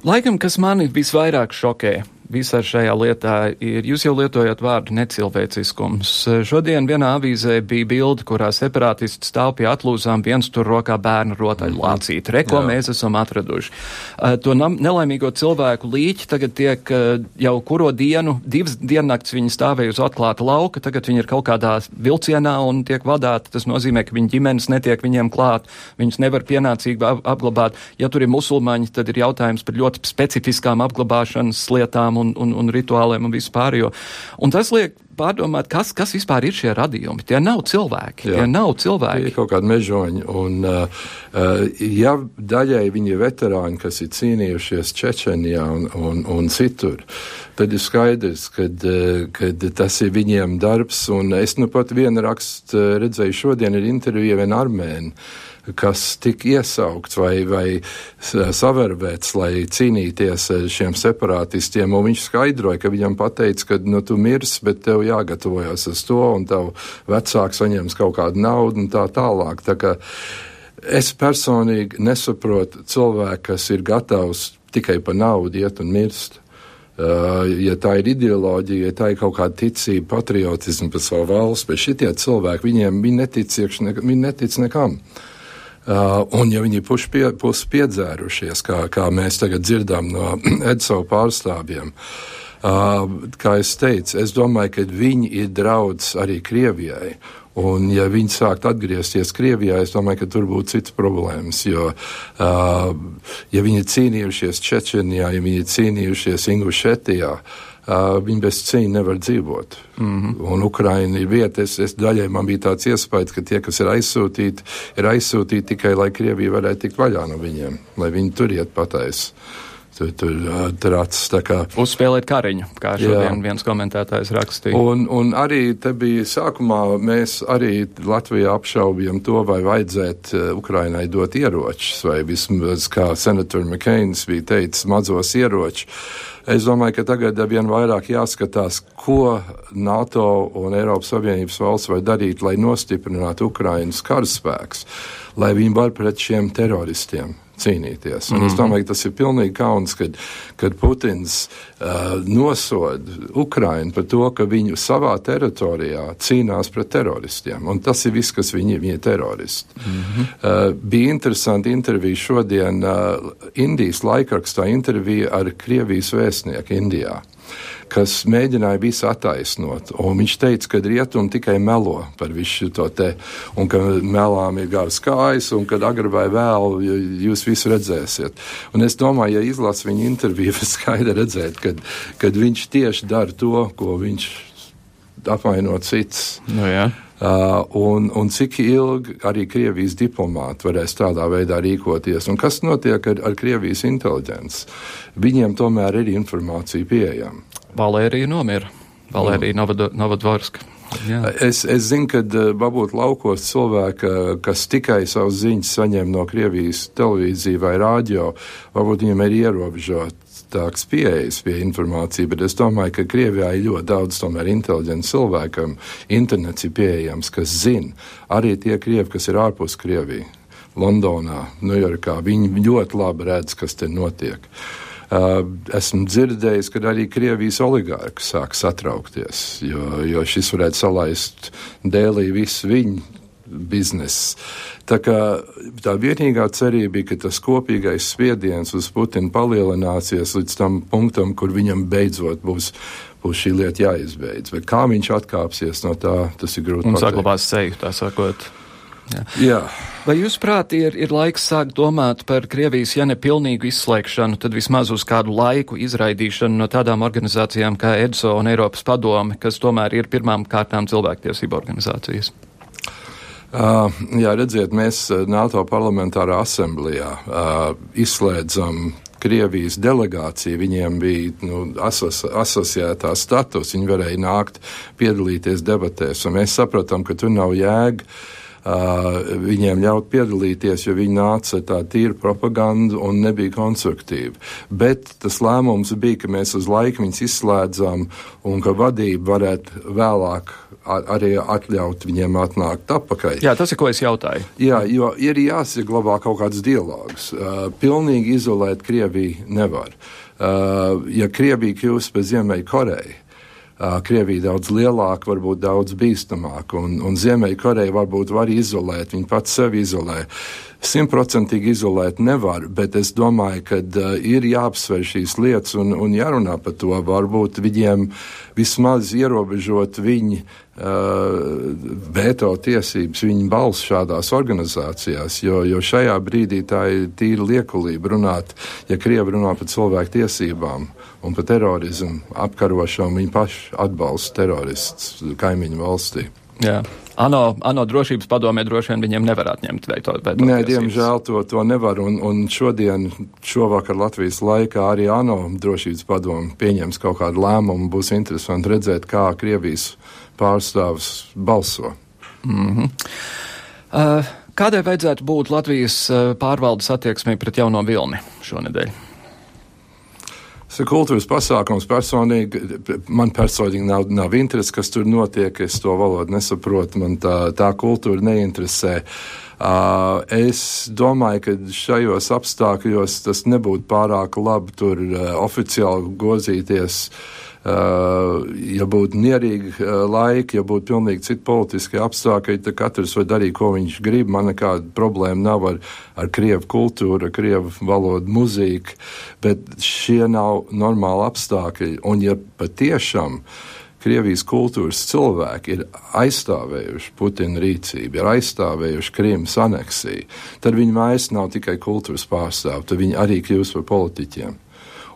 Laikam, 0.03 0.37
kas 0.37 0.57
mani 0.57 0.89
visvairāk 0.89 1.53
šokē, 1.53 2.03
visā 2.31 2.61
šajā 2.65 2.93
lietā 2.97 3.35
ir, 3.59 3.85
jūs 3.87 4.05
jau 4.05 4.13
lietojat 4.17 4.61
vārdu 4.63 4.95
necilvēciskums. 4.97 6.13
Šodien 6.47 6.87
vienā 6.89 7.15
avīzē 7.17 7.59
bija 7.67 7.87
bilde, 7.89 8.25
kurā 8.27 8.51
separātisti 8.55 9.27
stāv 9.27 9.55
pie 9.59 9.67
atlūzām, 9.69 10.23
viens 10.25 10.49
tur 10.53 10.67
rokā 10.69 10.97
bērnu 11.01 11.37
rotaļu 11.39 11.77
mhm. 11.77 11.83
lācīt. 11.83 12.31
Re, 12.33 12.43
ko 12.47 12.61
Jā. 12.61 12.67
mēs 12.71 12.91
esam 12.93 13.17
atraduši. 13.19 13.73
To 14.45 14.55
nelaimīgo 14.55 15.31
cilvēku 15.35 15.89
līķi 15.91 16.29
tagad 16.31 16.55
tiek 16.57 16.93
jau 17.41 17.55
kuro 17.65 17.91
dienu, 17.95 18.37
divas 18.45 18.77
diennakts 18.79 19.35
viņi 19.35 19.51
stāvēja 19.53 19.95
uz 19.95 20.01
atklāta 20.03 20.45
lauka, 20.45 20.81
tagad 20.83 21.09
viņi 21.09 21.23
ir 21.23 21.29
kaut 21.29 21.45
kādā 21.49 21.77
vilcienā 21.91 22.55
un 22.67 22.83
tiek 22.87 23.05
vadāti. 23.07 23.51
Tas 23.53 23.67
nozīmē, 23.69 24.05
ka 24.07 24.15
viņu 24.15 24.31
ģimenes 24.35 24.69
netiek 24.71 25.03
viņiem 25.03 25.31
klāt, 25.33 25.67
viņus 26.01 26.21
nevar 26.23 26.45
pienācīgi 26.47 27.01
apglabāt. 27.21 27.77
Ja 28.01 28.09
tur 28.11 28.25
ir 28.25 28.31
musulmaņi, 28.31 28.91
tad 28.95 29.11
ir 29.11 29.21
jautājums 29.23 29.65
par 29.67 29.77
ļoti 29.77 30.03
specifiskām 30.07 30.83
apglabāšanas 30.85 31.63
lietām 31.73 32.20
un, 32.21 32.33
un, 32.39 32.53
un 32.63 32.73
rituāliem 32.73 33.27
un 33.27 33.33
vispārējo. 33.33 33.91
Un 34.41 34.53
tas 34.53 34.71
liek 34.75 34.95
pārdomāt, 35.21 35.69
kas, 35.71 35.93
kas 35.97 36.15
vispār 36.15 36.49
ir 36.49 36.55
šie 36.57 36.73
radījumi. 36.77 37.25
Tie 37.27 37.39
nav 37.43 37.63
cilvēki. 37.69 38.31
Jā, 38.31 38.41
tie 38.41 38.47
nav 38.49 38.73
cilvēki. 38.81 39.27
Tie 39.27 39.31
ir 39.31 39.37
kaut 39.37 39.51
kādi 39.53 39.69
mežoņi. 39.71 40.25
Un, 40.41 40.57
uh, 40.65 41.03
uh, 41.33 41.61
ja 41.85 42.15
daļai 42.53 42.87
viņi 42.95 43.13
ir 43.13 43.21
veterāni, 43.21 43.79
kas 43.81 44.01
ir 44.03 44.11
cīnījušies 44.17 44.95
Čečenijā 44.97 45.67
un, 45.75 45.87
un, 45.97 46.25
un 46.31 46.49
citur, 46.53 47.05
tad 47.59 47.73
ir 47.75 47.83
skaidrs, 47.83 48.47
ka 48.55 48.67
uh, 48.67 49.53
tas 49.77 50.01
ir 50.05 50.11
viņiem 50.17 50.57
darbs. 50.61 51.05
Un 51.13 51.35
es 51.37 51.57
nu 51.61 51.69
pat 51.71 51.93
vienu 51.95 52.25
rakstu 52.25 52.79
uh, 52.79 52.91
redzēju 53.05 53.39
šodien 53.45 53.77
ir 53.77 53.87
intervija 53.93 54.39
viena 54.41 54.63
armēna 54.65 55.15
kas 55.75 56.17
tika 56.21 56.47
iesaukts 56.49 57.17
vai, 57.19 57.43
vai 57.45 57.65
savervēts, 58.21 59.35
lai 59.37 59.65
cīnīties 59.69 60.47
ar 60.55 60.67
šiem 60.71 60.95
separātistiem. 60.97 61.93
Un 61.93 62.07
viņš 62.09 62.23
skaidroja, 62.25 62.81
ka 62.81 62.91
viņam 62.93 63.17
pateica, 63.19 63.67
ka 63.73 63.79
nu, 63.85 64.01
tu 64.05 64.17
mirs, 64.21 64.57
bet 64.65 64.83
tev 64.87 65.03
jāgatavojas 65.11 65.87
uz 65.91 66.03
to, 66.07 66.21
un 66.35 66.47
tev 66.49 66.71
vecāks 67.11 67.61
saņems 67.61 67.97
kaut 67.99 68.15
kādu 68.17 68.41
naudu 68.41 68.85
un 68.85 68.89
tā 68.91 69.05
tālāk. 69.13 69.63
Tā 69.65 69.77
kā 69.79 69.95
es 70.81 71.11
personīgi 71.13 72.01
nesaprotu 72.01 72.85
cilvēku, 72.89 73.51
kas 73.51 73.69
ir 73.73 73.85
gatavs 73.85 74.51
tikai 74.73 74.99
par 75.03 75.17
naudu 75.17 75.61
iet 75.61 75.81
un 75.83 75.91
mirst. 75.93 76.39
Uh, 77.01 77.47
ja 77.63 77.73
tā 77.81 77.95
ir 77.97 78.11
ideoloģija, 78.11 78.91
ja 78.91 78.93
tā 78.93 79.07
ir 79.13 79.17
kaut 79.17 79.33
kāda 79.37 79.55
ticība, 79.57 80.17
patriotisms 80.17 80.91
par 80.93 81.01
savu 81.01 81.29
valsts, 81.31 81.65
bet 81.65 81.79
šitie 81.81 82.11
cilvēki, 82.19 82.67
viņiem 82.67 82.99
viņi 83.01 83.17
netic, 83.17 83.55
ne, 83.81 83.93
viņi 83.95 84.17
netic 84.21 84.57
nekam. 84.61 84.97
Uh, 85.81 86.27
un, 86.37 86.51
ja 86.53 86.61
viņi 86.61 86.77
ir 86.77 87.07
pie, 87.09 87.23
piedzērušies, 87.73 88.61
kā, 88.67 88.83
kā 88.93 89.07
mēs 89.09 89.39
tagad 89.41 89.65
dzirdam 89.65 90.11
no 90.13 90.35
EDSO 90.73 90.99
pārstāvjiem, 91.09 91.89
uh, 91.89 92.40
kā 92.61 93.57
es 93.59 93.75
teicu, 93.75 94.19
es 94.21 94.33
domāju, 94.37 94.75
ka 94.75 94.83
viņi 94.85 95.29
ir 95.41 95.53
draudz 95.55 96.15
arī 96.21 96.41
Krievijai. 96.45 97.15
Un, 97.59 97.89
ja 97.91 98.05
viņi 98.07 98.31
sāktu 98.31 98.69
atgriezties 98.69 99.33
Krievijā, 99.35 99.81
es 99.83 99.91
domāju, 99.91 100.21
ka 100.21 100.29
tur 100.31 100.45
būtu 100.47 100.77
citas 100.77 100.93
problēmas. 100.95 101.65
Jo, 101.67 101.89
uh, 101.91 102.93
ja 103.51 103.63
viņi 103.65 103.81
ir 103.81 103.89
cīnījušies 103.91 104.61
Čečenijā, 104.63 105.33
ja 105.35 105.41
viņi 105.43 105.59
ir 105.59 105.67
cīnījušies 105.67 106.47
Ingušetijā, 106.53 107.31
uh, 107.35 108.21
viņi 108.23 108.43
bez 108.45 108.61
cīņa 108.69 108.93
nevar 108.93 109.19
dzīvot. 109.19 109.75
Mm 109.97 110.21
-hmm. 110.21 110.53
Un 110.53 110.63
Ukraina 110.63 111.19
ir 111.19 111.27
vieta, 111.27 111.61
es, 111.61 111.79
es 111.79 111.95
daļai 111.95 112.29
man 112.29 112.45
bija 112.45 112.69
tāds 112.69 112.87
iespējas, 112.87 113.33
ka 113.35 113.41
tie, 113.41 113.59
kas 113.59 113.79
ir 113.79 113.87
aizsūtīti, 113.97 114.63
ir 114.97 115.05
aizsūtīti 115.11 115.67
tikai, 115.75 115.95
lai 115.95 116.11
Krievija 116.11 116.51
varētu 116.51 116.81
tikt 116.81 116.97
vaļā 116.97 117.27
no 117.27 117.37
viņiem, 117.37 117.77
lai 117.97 118.11
viņi 118.11 118.31
tur 118.31 118.51
iet 118.51 118.71
pataisi 118.73 119.33
tur, 120.01 120.13
tur 120.17 120.73
trācis. 120.81 121.29
Kā... 121.45 121.61
Uzspēlēt 121.79 122.27
kariņu, 122.29 122.71
kā 122.81 122.95
šodien 122.99 123.37
jā. 123.37 123.43
viens 123.45 123.65
komentētājs 123.65 124.33
rakstīja. 124.35 124.77
Un, 124.77 125.05
un 125.11 125.33
arī 125.37 125.75
te 125.81 125.93
bija 125.97 126.25
sākumā, 126.27 126.81
mēs 127.01 127.39
arī 127.51 127.85
Latvijā 128.05 128.55
apšaubījām 128.57 129.21
to, 129.25 129.43
vai 129.47 129.61
vajadzētu 129.65 130.51
Ukrainai 130.57 131.05
dot 131.11 131.37
ieročus, 131.39 132.03
vai 132.07 132.21
vismaz, 132.27 132.89
kā 132.91 133.11
senators 133.19 133.67
McCains 133.67 134.25
bija 134.29 134.47
teicis, 134.55 134.87
mazos 134.89 135.35
ieročus. 135.39 135.87
Es 136.49 136.65
domāju, 136.65 136.95
ka 136.97 137.03
tagad 137.11 137.37
vien 137.51 137.67
vairāk 137.69 138.09
jāskatās, 138.09 138.79
ko 138.97 139.43
NATO 139.77 140.25
un 140.57 140.73
Eiropas 140.73 141.11
Savienības 141.13 141.59
valsts 141.61 141.91
var 141.91 142.01
darīt, 142.01 142.41
lai 142.41 142.55
nostiprinātu 142.57 143.51
Ukrainas 143.51 144.01
karaspēks, 144.05 144.87
lai 145.37 145.53
viņi 145.57 145.77
var 145.77 145.93
pret 145.93 146.17
šiem 146.17 146.49
teroristiem 146.57 147.37
cīnīties. 147.61 148.31
Un 148.31 148.37
mm 148.37 148.41
-hmm. 148.41 148.45
Es 148.45 148.53
mhm. 148.53 148.61
domāju, 148.61 148.83
ka 148.83 148.87
tas 148.93 149.05
ir 149.05 149.11
pilnīgi 149.11 149.53
kauns, 149.53 149.93
kad, 149.93 150.17
kad 150.55 150.75
Putins 150.75 151.49
uh, 151.79 151.87
nosod 152.25 153.09
Ukrainu 153.33 153.91
par 153.91 154.03
to, 154.03 154.29
ka 154.31 154.43
viņu 154.43 154.75
savā 154.75 155.17
teritorijā 155.17 156.15
cīnās 156.19 156.71
pret 156.73 156.89
teroristiem. 156.89 157.67
Un 157.67 157.79
tas 157.79 158.05
ir 158.05 158.11
viss, 158.11 158.31
kas 158.31 158.53
viņi, 158.53 158.79
viņi 158.79 158.93
ir 158.93 158.99
teroristi. 158.99 159.69
Mm 159.85 160.03
-hmm. 160.03 160.21
uh, 160.21 160.73
bija 160.73 161.11
interesanti 161.11 161.71
intervija 161.71 162.15
šodien 162.15 162.83
uh, 162.83 162.91
Indijas 163.55 164.03
laikrakstā 164.03 164.67
intervija 164.67 165.29
ar 165.31 165.51
Krievijas 165.57 166.13
vēstnieku 166.13 166.73
Indijā 166.73 167.21
kas 167.91 168.21
mēģināja 168.29 168.81
visu 168.81 169.07
attaisnot. 169.09 169.93
Un 169.99 170.21
viņš 170.21 170.35
teica, 170.41 170.69
ka 170.71 170.81
rietumi 170.85 171.31
tikai 171.33 171.57
melo 171.59 171.97
par 172.19 172.33
visu 172.35 172.69
to 172.73 172.87
te, 172.95 173.13
un 173.59 173.69
ka 173.71 173.81
melām 174.01 174.61
ir 174.61 174.69
garas 174.71 175.01
kājas, 175.03 175.51
un 175.57 175.67
kad 175.69 175.83
agri 175.87 176.11
vai 176.11 176.27
vēl 176.31 176.79
jūs 177.25 177.45
visu 177.47 177.73
redzēsiet. 177.73 178.39
Un 178.75 178.87
es 178.87 178.97
domāju, 178.99 179.39
ja 179.39 179.45
izlas 179.45 179.85
viņa 179.87 180.07
interviju, 180.07 180.55
skaidri 180.73 181.17
redzēt, 181.19 181.59
kad, 181.63 181.83
kad 182.21 182.39
viņš 182.39 182.67
tieši 182.71 183.11
dara 183.11 183.35
to, 183.35 183.67
ko 183.75 183.99
viņš 184.01 184.29
apvainot 185.29 185.85
cits. 185.85 186.39
Nu, 186.49 186.65
jā. 186.69 186.89
Uh, 187.21 187.61
un, 187.77 188.07
un 188.17 188.29
cik 188.33 188.55
ilgi 188.63 189.19
arī 189.29 189.45
Krievijas 189.45 189.93
diplomāti 189.99 190.65
varēs 190.65 190.95
tādā 190.97 191.27
veidā 191.29 191.59
rīkoties, 191.61 192.25
un 192.31 192.39
kas 192.41 192.63
notiek 192.65 193.05
ar, 193.11 193.21
ar 193.29 193.35
Krievijas 193.37 193.83
inteliģenci? 193.85 194.63
Viņiem 195.21 195.53
tomēr 195.59 195.99
ir 196.01 196.09
informācija 196.15 196.87
pieejama. 196.89 197.45
Valērija 197.77 198.29
nomira. 198.31 198.73
Valērija 199.13 199.53
mm. 199.53 199.91
Novadvorska. 200.01 200.65
Jā. 201.07 201.21
Es, 201.45 201.61
es 201.63 201.85
zinu, 201.87 202.07
ka 202.11 202.19
varbūt 202.57 202.95
laukos 202.97 203.45
cilvēki, 203.47 204.11
kas 204.43 204.65
tikai 204.71 205.03
savus 205.07 205.39
ziņas 205.43 205.75
saņem 205.77 206.11
no 206.11 206.25
Krievijas 206.27 206.87
televīzija 206.97 207.61
vai 207.61 207.77
rādio, 207.79 208.31
varbūt 208.75 209.05
viņiem 209.05 209.23
ir 209.27 209.37
ierobežotāks 210.51 210.85
pieejas 210.89 211.41
pie 211.43 211.61
informācija, 211.61 212.27
bet 212.27 212.41
es 212.41 212.55
domāju, 212.55 212.91
ka 212.91 213.05
Krievijā 213.05 213.53
ir 213.55 213.65
ļoti 213.69 213.85
daudz 213.85 214.19
tomēr 214.19 214.47
inteliģentu 214.47 215.07
cilvēkam, 215.07 215.77
internets 216.09 216.65
ir 216.65 216.71
pieejams, 216.71 217.29
kas 217.31 217.49
zina. 217.49 217.93
Arī 218.29 218.57
tie 218.57 218.77
Krievi, 218.77 219.09
kas 219.09 219.27
ir 219.29 219.35
ārpus 219.37 219.77
Krievijas, 219.77 220.27
Londonā, 220.75 221.49
Ņujorkā, 221.61 222.21
viņi 222.23 222.63
ļoti 222.63 222.95
labi 222.95 223.25
redz, 223.27 223.55
kas 223.55 223.75
te 223.75 223.87
notiek. 223.87 224.39
Uh, 225.11 225.43
esmu 225.75 226.05
dzirdējis, 226.07 226.69
ka 226.71 226.79
arī 226.87 227.09
Krievijas 227.11 227.59
oligārki 227.59 228.23
sāk 228.23 228.55
satraukties, 228.55 229.61
jo, 229.67 230.05
jo 230.07 230.23
šis 230.23 230.53
varētu 230.53 230.79
salaist 230.79 231.51
dēlī 231.83 232.29
visu 232.31 232.71
viņu 232.71 233.20
biznesu. 233.51 234.39
Tā, 234.89 234.97
kā, 235.03 235.17
tā 235.83 235.95
vienīgā 235.99 236.47
cerība 236.55 236.97
bija, 236.97 237.11
ka 237.11 237.19
tas 237.27 237.41
kopīgais 237.43 238.09
spiediens 238.13 238.73
uz 238.77 238.89
Putinu 238.93 239.31
palielināsies 239.33 240.35
līdz 240.39 240.57
tam 240.57 240.81
punktam, 240.91 241.35
kur 241.37 241.53
viņam 241.55 241.85
beidzot 241.91 242.41
būs, 242.45 242.71
būs 243.23 243.43
šī 243.43 243.53
lieta 243.59 243.87
jāizbeidz. 243.87 244.55
Bet 244.55 244.67
kā 244.69 244.85
viņš 244.91 245.13
atkāpsies 245.19 245.85
no 245.87 245.95
tā, 245.99 246.17
tas 246.41 246.57
ir 246.57 246.67
grūti. 246.67 246.89
Un 246.89 246.99
saglabās 247.01 247.47
seju, 247.51 247.77
tā 247.81 247.93
sakot. 247.95 248.49
Jā. 249.11 249.23
Jā. 249.41 249.61
Vai 250.01 250.15
jūs 250.17 250.37
prāt 250.41 250.73
ir, 250.73 250.95
ir 250.97 251.11
laiks 251.13 251.43
sākt 251.51 251.75
domāt 251.77 252.23
par 252.25 252.47
Krievijas, 252.49 252.95
ja 252.97 253.05
ne 253.05 253.13
pilnīgu 253.19 253.69
izslēgšanu, 253.69 254.39
tad 254.41 254.55
vismaz 254.57 254.89
uz 254.93 255.05
kādu 255.05 255.35
laiku 255.37 255.77
izraidīšanu 255.77 256.57
no 256.57 256.67
tādām 256.71 257.05
organizācijām 257.05 257.77
kā 257.81 257.93
EDSO 258.01 258.33
un 258.39 258.49
Eiropas 258.49 258.85
padome, 258.87 259.37
kas 259.41 259.61
tomēr 259.61 259.93
ir 259.99 260.09
pirmām 260.09 260.47
kārtām 260.49 260.89
cilvēktiesību 260.89 261.59
organizācijas? 261.59 262.31
Uh, 263.51 263.91
jā, 264.15 264.31
redziet, 264.39 264.71
mēs 264.71 265.09
NATO 265.27 265.65
parlamentārā 265.67 266.37
asamblējā 266.39 267.09
uh, 267.11 267.73
izslēdzam 267.99 268.93
Krievijas 269.21 269.75
delegācija, 269.77 270.57
viņiem 270.57 270.95
bija 271.01 271.33
nu, 271.45 271.65
asos, 271.83 272.23
asociētā 272.25 273.11
status, 273.19 273.75
viņi 273.75 273.89
varēja 273.89 274.21
nākt 274.23 274.61
piedalīties 274.97 275.65
debatēs, 275.67 276.23
un 276.25 276.39
mēs 276.39 276.55
sapratām, 276.57 277.03
ka 277.05 277.13
tur 277.19 277.33
nav 277.33 277.53
jēga 277.59 278.07
viņiem 278.61 279.81
ļaut 279.81 280.09
piedalīties, 280.11 280.85
jo 280.85 280.93
viņi 280.97 281.15
nāca 281.17 281.57
ar 281.57 281.67
tādu 281.71 281.89
tīru 281.95 282.17
propagandu 282.21 283.01
un 283.01 283.21
nebija 283.23 283.53
konstruktīvi. 283.55 284.35
Bet 284.69 285.15
tas 285.21 285.39
lēmums 285.41 285.93
bija, 285.97 286.23
ka 286.23 286.31
mēs 286.31 286.53
uz 286.59 286.69
laiku 286.69 287.05
viņus 287.05 287.23
izslēdzam 287.25 288.05
un 288.45 288.61
ka 288.61 288.75
vadība 288.77 289.35
varētu 289.35 289.95
vēlāk 289.97 290.53
arī 290.85 291.35
atļaut 291.37 292.05
viņiem 292.09 292.37
atnākt 292.41 292.89
atpakaļ. 292.93 293.41
Jā, 293.45 293.53
tas 293.57 293.73
ir, 293.73 293.77
ko 293.77 293.89
es 293.91 294.01
jautāju. 294.01 294.45
Jā, 294.61 294.81
jo 294.89 295.11
ir 295.17 295.37
jāsaglabā 295.37 296.17
kaut 296.23 296.39
kāds 296.41 296.63
dialogs. 296.65 297.29
Pilnīgi 297.81 298.37
izolēt 298.39 298.81
Krieviju 298.85 299.45
nevar. 299.49 299.93
Ja 300.41 301.29
Krievija 301.29 301.77
kļūst 301.77 302.15
par 302.15 302.25
Ziemeļu 302.25 302.65
Koreju, 302.65 303.13
Krievija 304.05 304.49
daudz 304.51 304.69
lielāka, 304.73 305.31
varbūt 305.31 305.61
daudz 305.63 305.95
bīstamāka, 305.97 306.77
un, 306.77 306.99
un 307.05 307.15
Ziemeļkoreja 307.17 307.93
varbūt 307.95 308.33
var 308.35 308.51
izolēt, 308.53 309.15
viņa 309.15 309.29
pats 309.29 309.57
sevi 309.57 309.81
izolē. 309.81 310.25
Simtprocentīgi 310.81 311.75
izolēt 311.75 312.19
nevar, 312.21 312.65
bet 312.69 312.95
es 312.97 313.11
domāju, 313.17 313.63
ka 313.67 313.79
uh, 313.81 314.15
ir 314.17 314.45
jāapsver 314.49 315.05
šīs 315.05 315.37
lietas 315.41 315.77
un, 315.77 315.93
un 315.93 316.13
jārunā 316.17 316.57
par 316.61 316.77
to. 316.77 316.93
Varbūt 317.05 317.61
viņiem 317.61 318.09
vismaz 318.57 319.13
ierobežot 319.17 320.01
viņu 320.01 320.41
veto 322.15 322.49
tiesības, 322.63 323.25
viņu 323.27 323.49
balss 323.51 323.85
šādās 323.85 324.31
organizācijās, 324.33 325.41
jo, 325.43 325.61
jo 325.67 325.81
šajā 325.83 326.15
brīdī 326.23 326.61
tā 326.65 326.85
ir 326.89 327.09
tīra 327.17 327.45
liekulība 327.45 328.15
runāt, 328.15 328.55
ja 328.89 328.97
Krievi 328.97 329.35
runā 329.35 329.53
par 329.59 329.69
cilvēku 329.69 330.15
tiesībām 330.21 330.87
un 331.23 331.37
par 331.37 331.47
terorismu 331.49 332.21
apkarošanu, 332.33 333.17
viņi 333.21 333.33
paši 333.33 333.73
atbalsta 333.81 334.41
teroristus 334.41 335.23
kaimiņu 335.41 335.81
valstī. 335.81 336.27
Jā. 336.61 336.81
ANO, 337.17 337.55
ANO 337.65 337.85
drošības 337.89 338.27
padomē 338.29 338.63
droši 338.65 338.93
vien 338.93 339.03
viņiem 339.05 339.25
nevar 339.25 339.49
atņemt 339.55 339.87
veikto. 339.89 340.13
Nē, 340.45 340.61
diemžēl 340.67 341.21
to, 341.25 341.41
to 341.49 341.63
nevar. 341.65 341.99
Un, 342.01 342.19
un 342.21 342.43
šodien, 342.51 343.09
šovakar 343.45 343.97
Latvijas 343.97 344.41
laikā 344.45 344.85
arī 344.93 345.09
ANO 345.11 345.39
drošības 345.61 346.05
padome 346.09 346.53
pieņems 346.61 347.01
kaut 347.01 347.19
kādu 347.21 347.41
lēmumu. 347.41 347.89
Būs 347.93 348.13
interesanti 348.15 348.73
redzēt, 348.75 349.09
kā 349.09 349.31
Krievijas 349.37 349.95
pārstāvs 350.39 351.33
balso. 351.35 351.95
Mm 352.45 352.69
-hmm. 352.77 352.89
uh, 353.93 354.25
kādai 354.53 354.83
vajadzētu 354.85 355.23
būt 355.23 355.49
Latvijas 355.49 356.09
uh, 356.09 356.33
pārvaldes 356.37 356.89
attieksmei 356.93 357.37
pret 357.37 357.57
jauno 357.57 357.83
vilni 357.83 358.17
šonedēļ? 358.41 359.10
Tas 360.71 360.79
ir 360.79 360.87
kultūras 360.87 361.25
pasākums. 361.27 361.83
Personīgi, 361.83 362.61
man 363.11 363.33
personīgi 363.35 363.83
nav, 363.83 364.05
nav 364.07 364.31
interesi, 364.39 364.71
kas 364.77 364.87
tur 364.93 365.03
notiek. 365.03 365.57
Es 365.65 365.81
to 365.83 365.97
valodu 365.99 366.31
nesaprotu. 366.31 367.01
Man 367.01 367.17
tā, 367.19 367.49
tā 367.51 367.73
kultūra 367.75 368.23
neinteresē. 368.23 369.01
Uh, 369.59 370.23
es 370.31 370.87
domāju, 370.95 371.43
ka 371.43 371.57
šajos 371.75 372.31
apstākļos 372.37 373.17
tas 373.27 373.43
nebūtu 373.51 373.83
pārāk 373.91 374.39
labi 374.39 374.71
tur 374.79 375.03
uh, 375.03 375.33
oficiāli 375.43 376.15
gozīties 376.23 377.01
uh, 377.09 377.50
ja 377.61 378.85
būtu 378.89 379.19
mierīgi 379.21 379.75
uh, 379.75 380.05
laiki, 380.09 380.57
ja 380.57 380.63
būtu 380.65 380.95
pilnīgi 380.95 381.25
citi 381.27 381.43
politiskie 381.45 381.99
apstākļi, 382.01 382.61
tad 382.65 382.77
katrs 382.79 383.13
var 383.19 383.27
darīt, 383.29 383.53
ko 383.57 383.73
viņš 383.75 383.99
grib. 384.01 384.31
Man 384.33 384.49
nekāda 384.49 384.87
problēma 384.97 385.43
nav 385.43 385.67
ar, 385.69 385.77
ar 386.17 386.31
krievu 386.33 386.65
kultūru, 386.71 387.27
ar 387.27 387.35
krievu 387.35 387.69
valodu, 387.85 388.31
mūziku, 388.33 388.97
bet 389.45 389.77
šie 389.77 390.25
nav 390.31 390.71
normāli 390.73 391.27
apstākļi. 391.27 391.99
Un 392.09 392.25
ja 392.25 392.37
patiešām 392.57 393.43
Krievijas 394.01 394.41
kultūras 394.49 394.97
cilvēki 395.11 395.75
ir 395.75 395.81
aizstāvējuši 396.17 397.11
Putina 397.19 397.61
rīcību, 397.61 398.17
ir 398.17 398.29
aizstāvējuši 398.31 399.13
Kriemas 399.13 399.53
aneksiju, 399.61 400.23
tad 400.63 400.73
viņi 400.73 400.95
vairs 400.95 401.27
nav 401.29 401.51
tikai 401.53 401.75
kultūras 401.77 402.25
pārstāvji, 402.31 402.87
tad 402.89 402.97
viņi 403.03 403.19
arī 403.21 403.37
kļūst 403.45 403.77
par 403.77 403.85
politiķiem. 403.91 404.57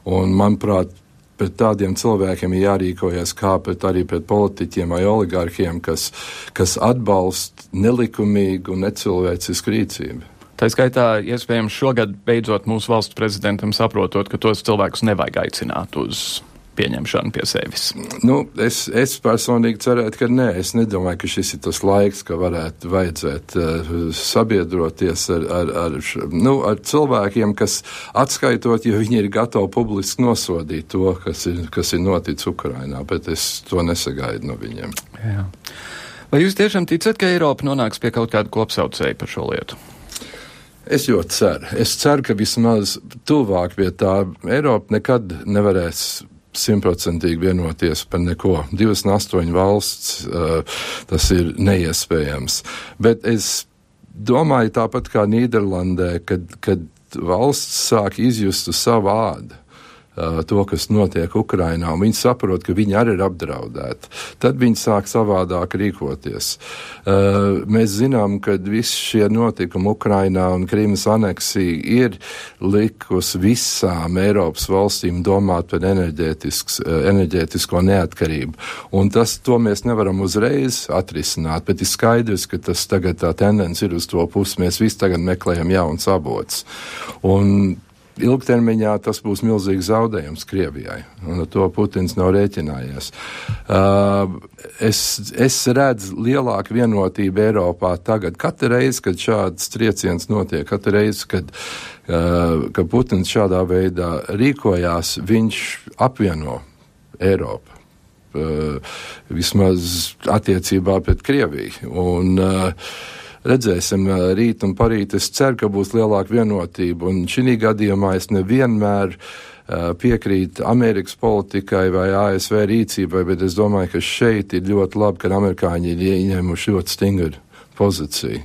Un, 0.06 0.36
manuprāt, 0.38 0.94
pret 1.40 1.58
tādiem 1.60 1.96
cilvēkiem 2.00 2.56
ir 2.56 2.66
jārīkojas 2.66 3.36
kā 3.38 3.56
pret 3.64 3.84
arī 3.88 4.06
pret 4.08 4.28
politiķiem 4.30 4.96
vai 4.96 5.04
oligarkiem, 5.10 5.82
kas, 5.84 6.10
kas 6.56 6.78
atbalsta 6.82 7.70
nelikumīgu 7.76 8.76
un 8.76 8.86
necilvēcisku 8.88 9.76
rīcību. 9.76 10.32
Tā 10.56 10.70
skaitā, 10.72 11.20
iespējams, 11.20 11.76
šogad 11.76 12.14
beidzot 12.28 12.68
mūsu 12.72 12.94
valsts 12.94 13.18
prezidentam 13.18 13.74
saprotot, 13.76 14.30
ka 14.32 14.40
tos 14.40 14.64
cilvēkus 14.64 15.04
nevajag 15.04 15.42
aicināt 15.44 15.98
uz 16.00 16.40
pieņemšanu 16.78 17.34
pie 17.36 17.46
sevis? 17.50 17.88
Nu, 18.26 18.42
es, 18.62 18.86
es 18.90 19.16
personīgi 19.24 19.82
cerētu, 19.86 20.20
ka 20.22 20.30
nē. 20.32 20.48
Es 20.62 20.74
nedomāju, 20.78 21.22
ka 21.24 21.32
šis 21.36 21.56
ir 21.58 21.64
tas 21.68 21.82
laiks, 21.86 22.24
ka 22.28 22.38
varētu 22.40 22.92
vajadzēt 22.94 23.58
uh, 23.60 23.94
sabiedroties 24.16 25.28
ar, 25.36 25.48
ar, 25.60 25.74
ar, 25.86 25.98
nu, 26.34 26.58
ar 26.68 26.80
cilvēkiem, 26.86 27.56
kas 27.58 27.82
atskaitot, 28.14 28.86
jo 28.88 29.02
viņi 29.02 29.22
ir 29.24 29.32
gatavi 29.34 29.72
publiski 29.74 30.26
nosodīt 30.26 30.92
to, 30.94 31.16
kas 31.24 31.48
ir, 31.52 31.66
kas 31.74 31.96
ir 31.96 32.04
noticis 32.06 32.52
Ukrainā, 32.52 33.04
bet 33.08 33.32
es 33.32 33.64
to 33.70 33.84
nesagaidu 33.86 34.52
no 34.52 34.60
viņiem. 34.62 34.96
Jā. 35.24 35.50
Vai 36.32 36.42
jūs 36.42 36.58
tiešām 36.58 36.88
ticat, 36.90 37.20
ka 37.22 37.30
Eiropa 37.32 37.64
nonāks 37.68 38.02
pie 38.02 38.12
kaut 38.12 38.34
kāda 38.34 38.52
kopsaucēja 38.52 39.18
par 39.20 39.30
šo 39.32 39.50
lietu? 39.54 39.78
Es 40.86 41.08
ļoti 41.10 41.34
ceru. 41.34 41.70
Es 41.82 41.96
ceru, 41.98 42.26
ka 42.26 42.36
vismaz 42.38 42.98
tuvāk 43.26 43.74
pie 43.78 43.90
tā 43.98 44.20
Eiropa 44.46 44.94
nekad 44.94 45.32
nevarēs 45.50 46.26
simtprocentīgi 46.60 47.40
vienoties 47.42 48.06
par 48.10 48.24
neko. 48.24 48.58
28 48.72 49.54
valsts 49.56 50.26
uh, 50.28 50.80
tas 51.10 51.30
ir 51.36 51.54
neiespējams. 51.58 52.62
Bet 53.02 53.26
es 53.28 53.66
domāju 54.16 54.74
tāpat 54.80 55.12
kā 55.12 55.26
Nīderlandē, 55.30 56.18
kad, 56.28 56.48
kad 56.64 56.86
valsts 57.16 57.90
sāk 57.92 58.20
izjust 58.24 58.72
savu 58.76 59.12
ādu. 59.14 59.65
Uh, 60.16 60.42
to, 60.48 60.64
kas 60.68 60.90
notiek 60.94 61.36
Ukrajinā, 61.36 61.94
un 61.94 62.02
viņi 62.06 62.18
saprot, 62.18 62.64
ka 62.66 62.76
viņi 62.76 62.94
arī 62.98 63.16
ir 63.18 63.24
apdraudēti. 63.26 64.12
Tad 64.44 64.60
viņi 64.62 64.78
sāk 64.80 65.10
savādāk 65.12 65.76
rīkoties. 65.80 66.46
Uh, 67.06 67.64
mēs 67.70 67.90
zinām, 68.00 68.40
ka 68.44 68.58
visi 68.60 68.96
šie 68.96 69.30
notikumi 69.32 69.92
Ukrajinā 69.94 70.48
un 70.56 70.68
Krīmas 70.70 71.06
aneksija 71.12 71.76
ir 72.00 72.18
likusi 72.64 73.40
visām 73.42 74.18
Eiropas 74.22 74.70
valstīm 74.72 75.24
domāt 75.26 75.70
par 75.72 75.82
enerģētisko 75.86 77.82
neatkarību. 77.90 78.54
Un 78.96 79.10
tas, 79.14 79.38
to 79.46 79.60
mēs 79.62 79.86
nevaram 79.88 80.22
uzreiz 80.26 80.86
atrisināt, 80.94 81.66
bet 81.68 81.82
ir 81.82 81.90
skaidrs, 81.90 82.48
ka 82.50 82.58
tas 82.72 82.88
tagad 82.90 83.16
tā 83.22 83.32
tendence 83.38 83.86
ir 83.86 83.96
uz 83.98 84.06
to 84.10 84.26
pusi. 84.32 84.62
Mēs 84.64 84.82
visi 84.82 85.00
tagad 85.02 85.22
meklējam 85.24 85.70
jauns 85.74 86.08
avots. 86.12 86.64
Un 87.26 87.76
ilgtermiņā 88.22 88.94
tas 89.04 89.20
būs 89.24 89.42
milzīgs 89.46 89.90
zaudējums 89.90 90.46
Krievijai, 90.48 91.02
un 91.28 91.44
ar 91.44 91.50
to 91.52 91.68
Putins 91.76 92.16
nav 92.18 92.32
rēķinājies. 92.36 93.12
Uh, 93.66 94.38
es, 94.84 95.00
es 95.36 95.58
redzu 95.76 96.16
lielāku 96.24 96.78
vienotību 96.78 97.44
Eiropā 97.50 97.96
tagad. 98.00 98.40
Katru 98.42 98.72
reizi, 98.76 99.04
kad 99.06 99.20
šāds 99.20 99.72
trieciens 99.74 100.30
notiek, 100.32 100.64
katru 100.70 100.96
reizi, 100.96 101.28
kad, 101.36 101.52
uh, 102.08 102.68
kad 102.76 102.92
Putins 102.92 103.32
šādā 103.32 103.66
veidā 103.68 104.12
rīkojās, 104.32 105.18
viņš 105.26 105.64
apvieno 106.08 106.62
Eiropu. 107.20 107.74
Uh, 108.36 108.96
vismaz 109.32 110.16
attiecībā 110.28 110.98
pret 111.04 111.22
Krieviju. 111.24 111.92
Un, 111.92 112.34
uh, 112.40 112.90
redzēsim 113.46 114.08
rīt 114.38 114.64
un 114.66 114.76
parīt. 114.78 115.16
Es 115.18 115.30
ceru, 115.34 115.60
ka 115.62 115.70
būs 115.72 115.94
lielāka 115.96 116.34
vienotība, 116.34 117.10
un 117.12 117.26
šī 117.30 117.58
gadījumā 117.62 118.16
es 118.20 118.32
nevienmēr 118.34 119.18
piekrīt 120.02 120.62
Amerikas 120.62 121.16
politikai 121.18 121.88
vai 121.94 122.10
ASV 122.14 122.60
rīcībai, 122.70 123.24
bet 123.26 123.46
es 123.46 123.56
domāju, 123.58 123.96
ka 123.96 124.04
šeit 124.04 124.54
ir 124.54 124.68
ļoti 124.70 125.02
labi, 125.02 125.22
ka 125.24 125.32
amerikāņi 125.34 125.96
ir 125.96 126.04
ieņēmuši 126.12 126.76
ļoti 126.76 126.98
stingru 126.98 127.42
pozīciju 127.80 128.44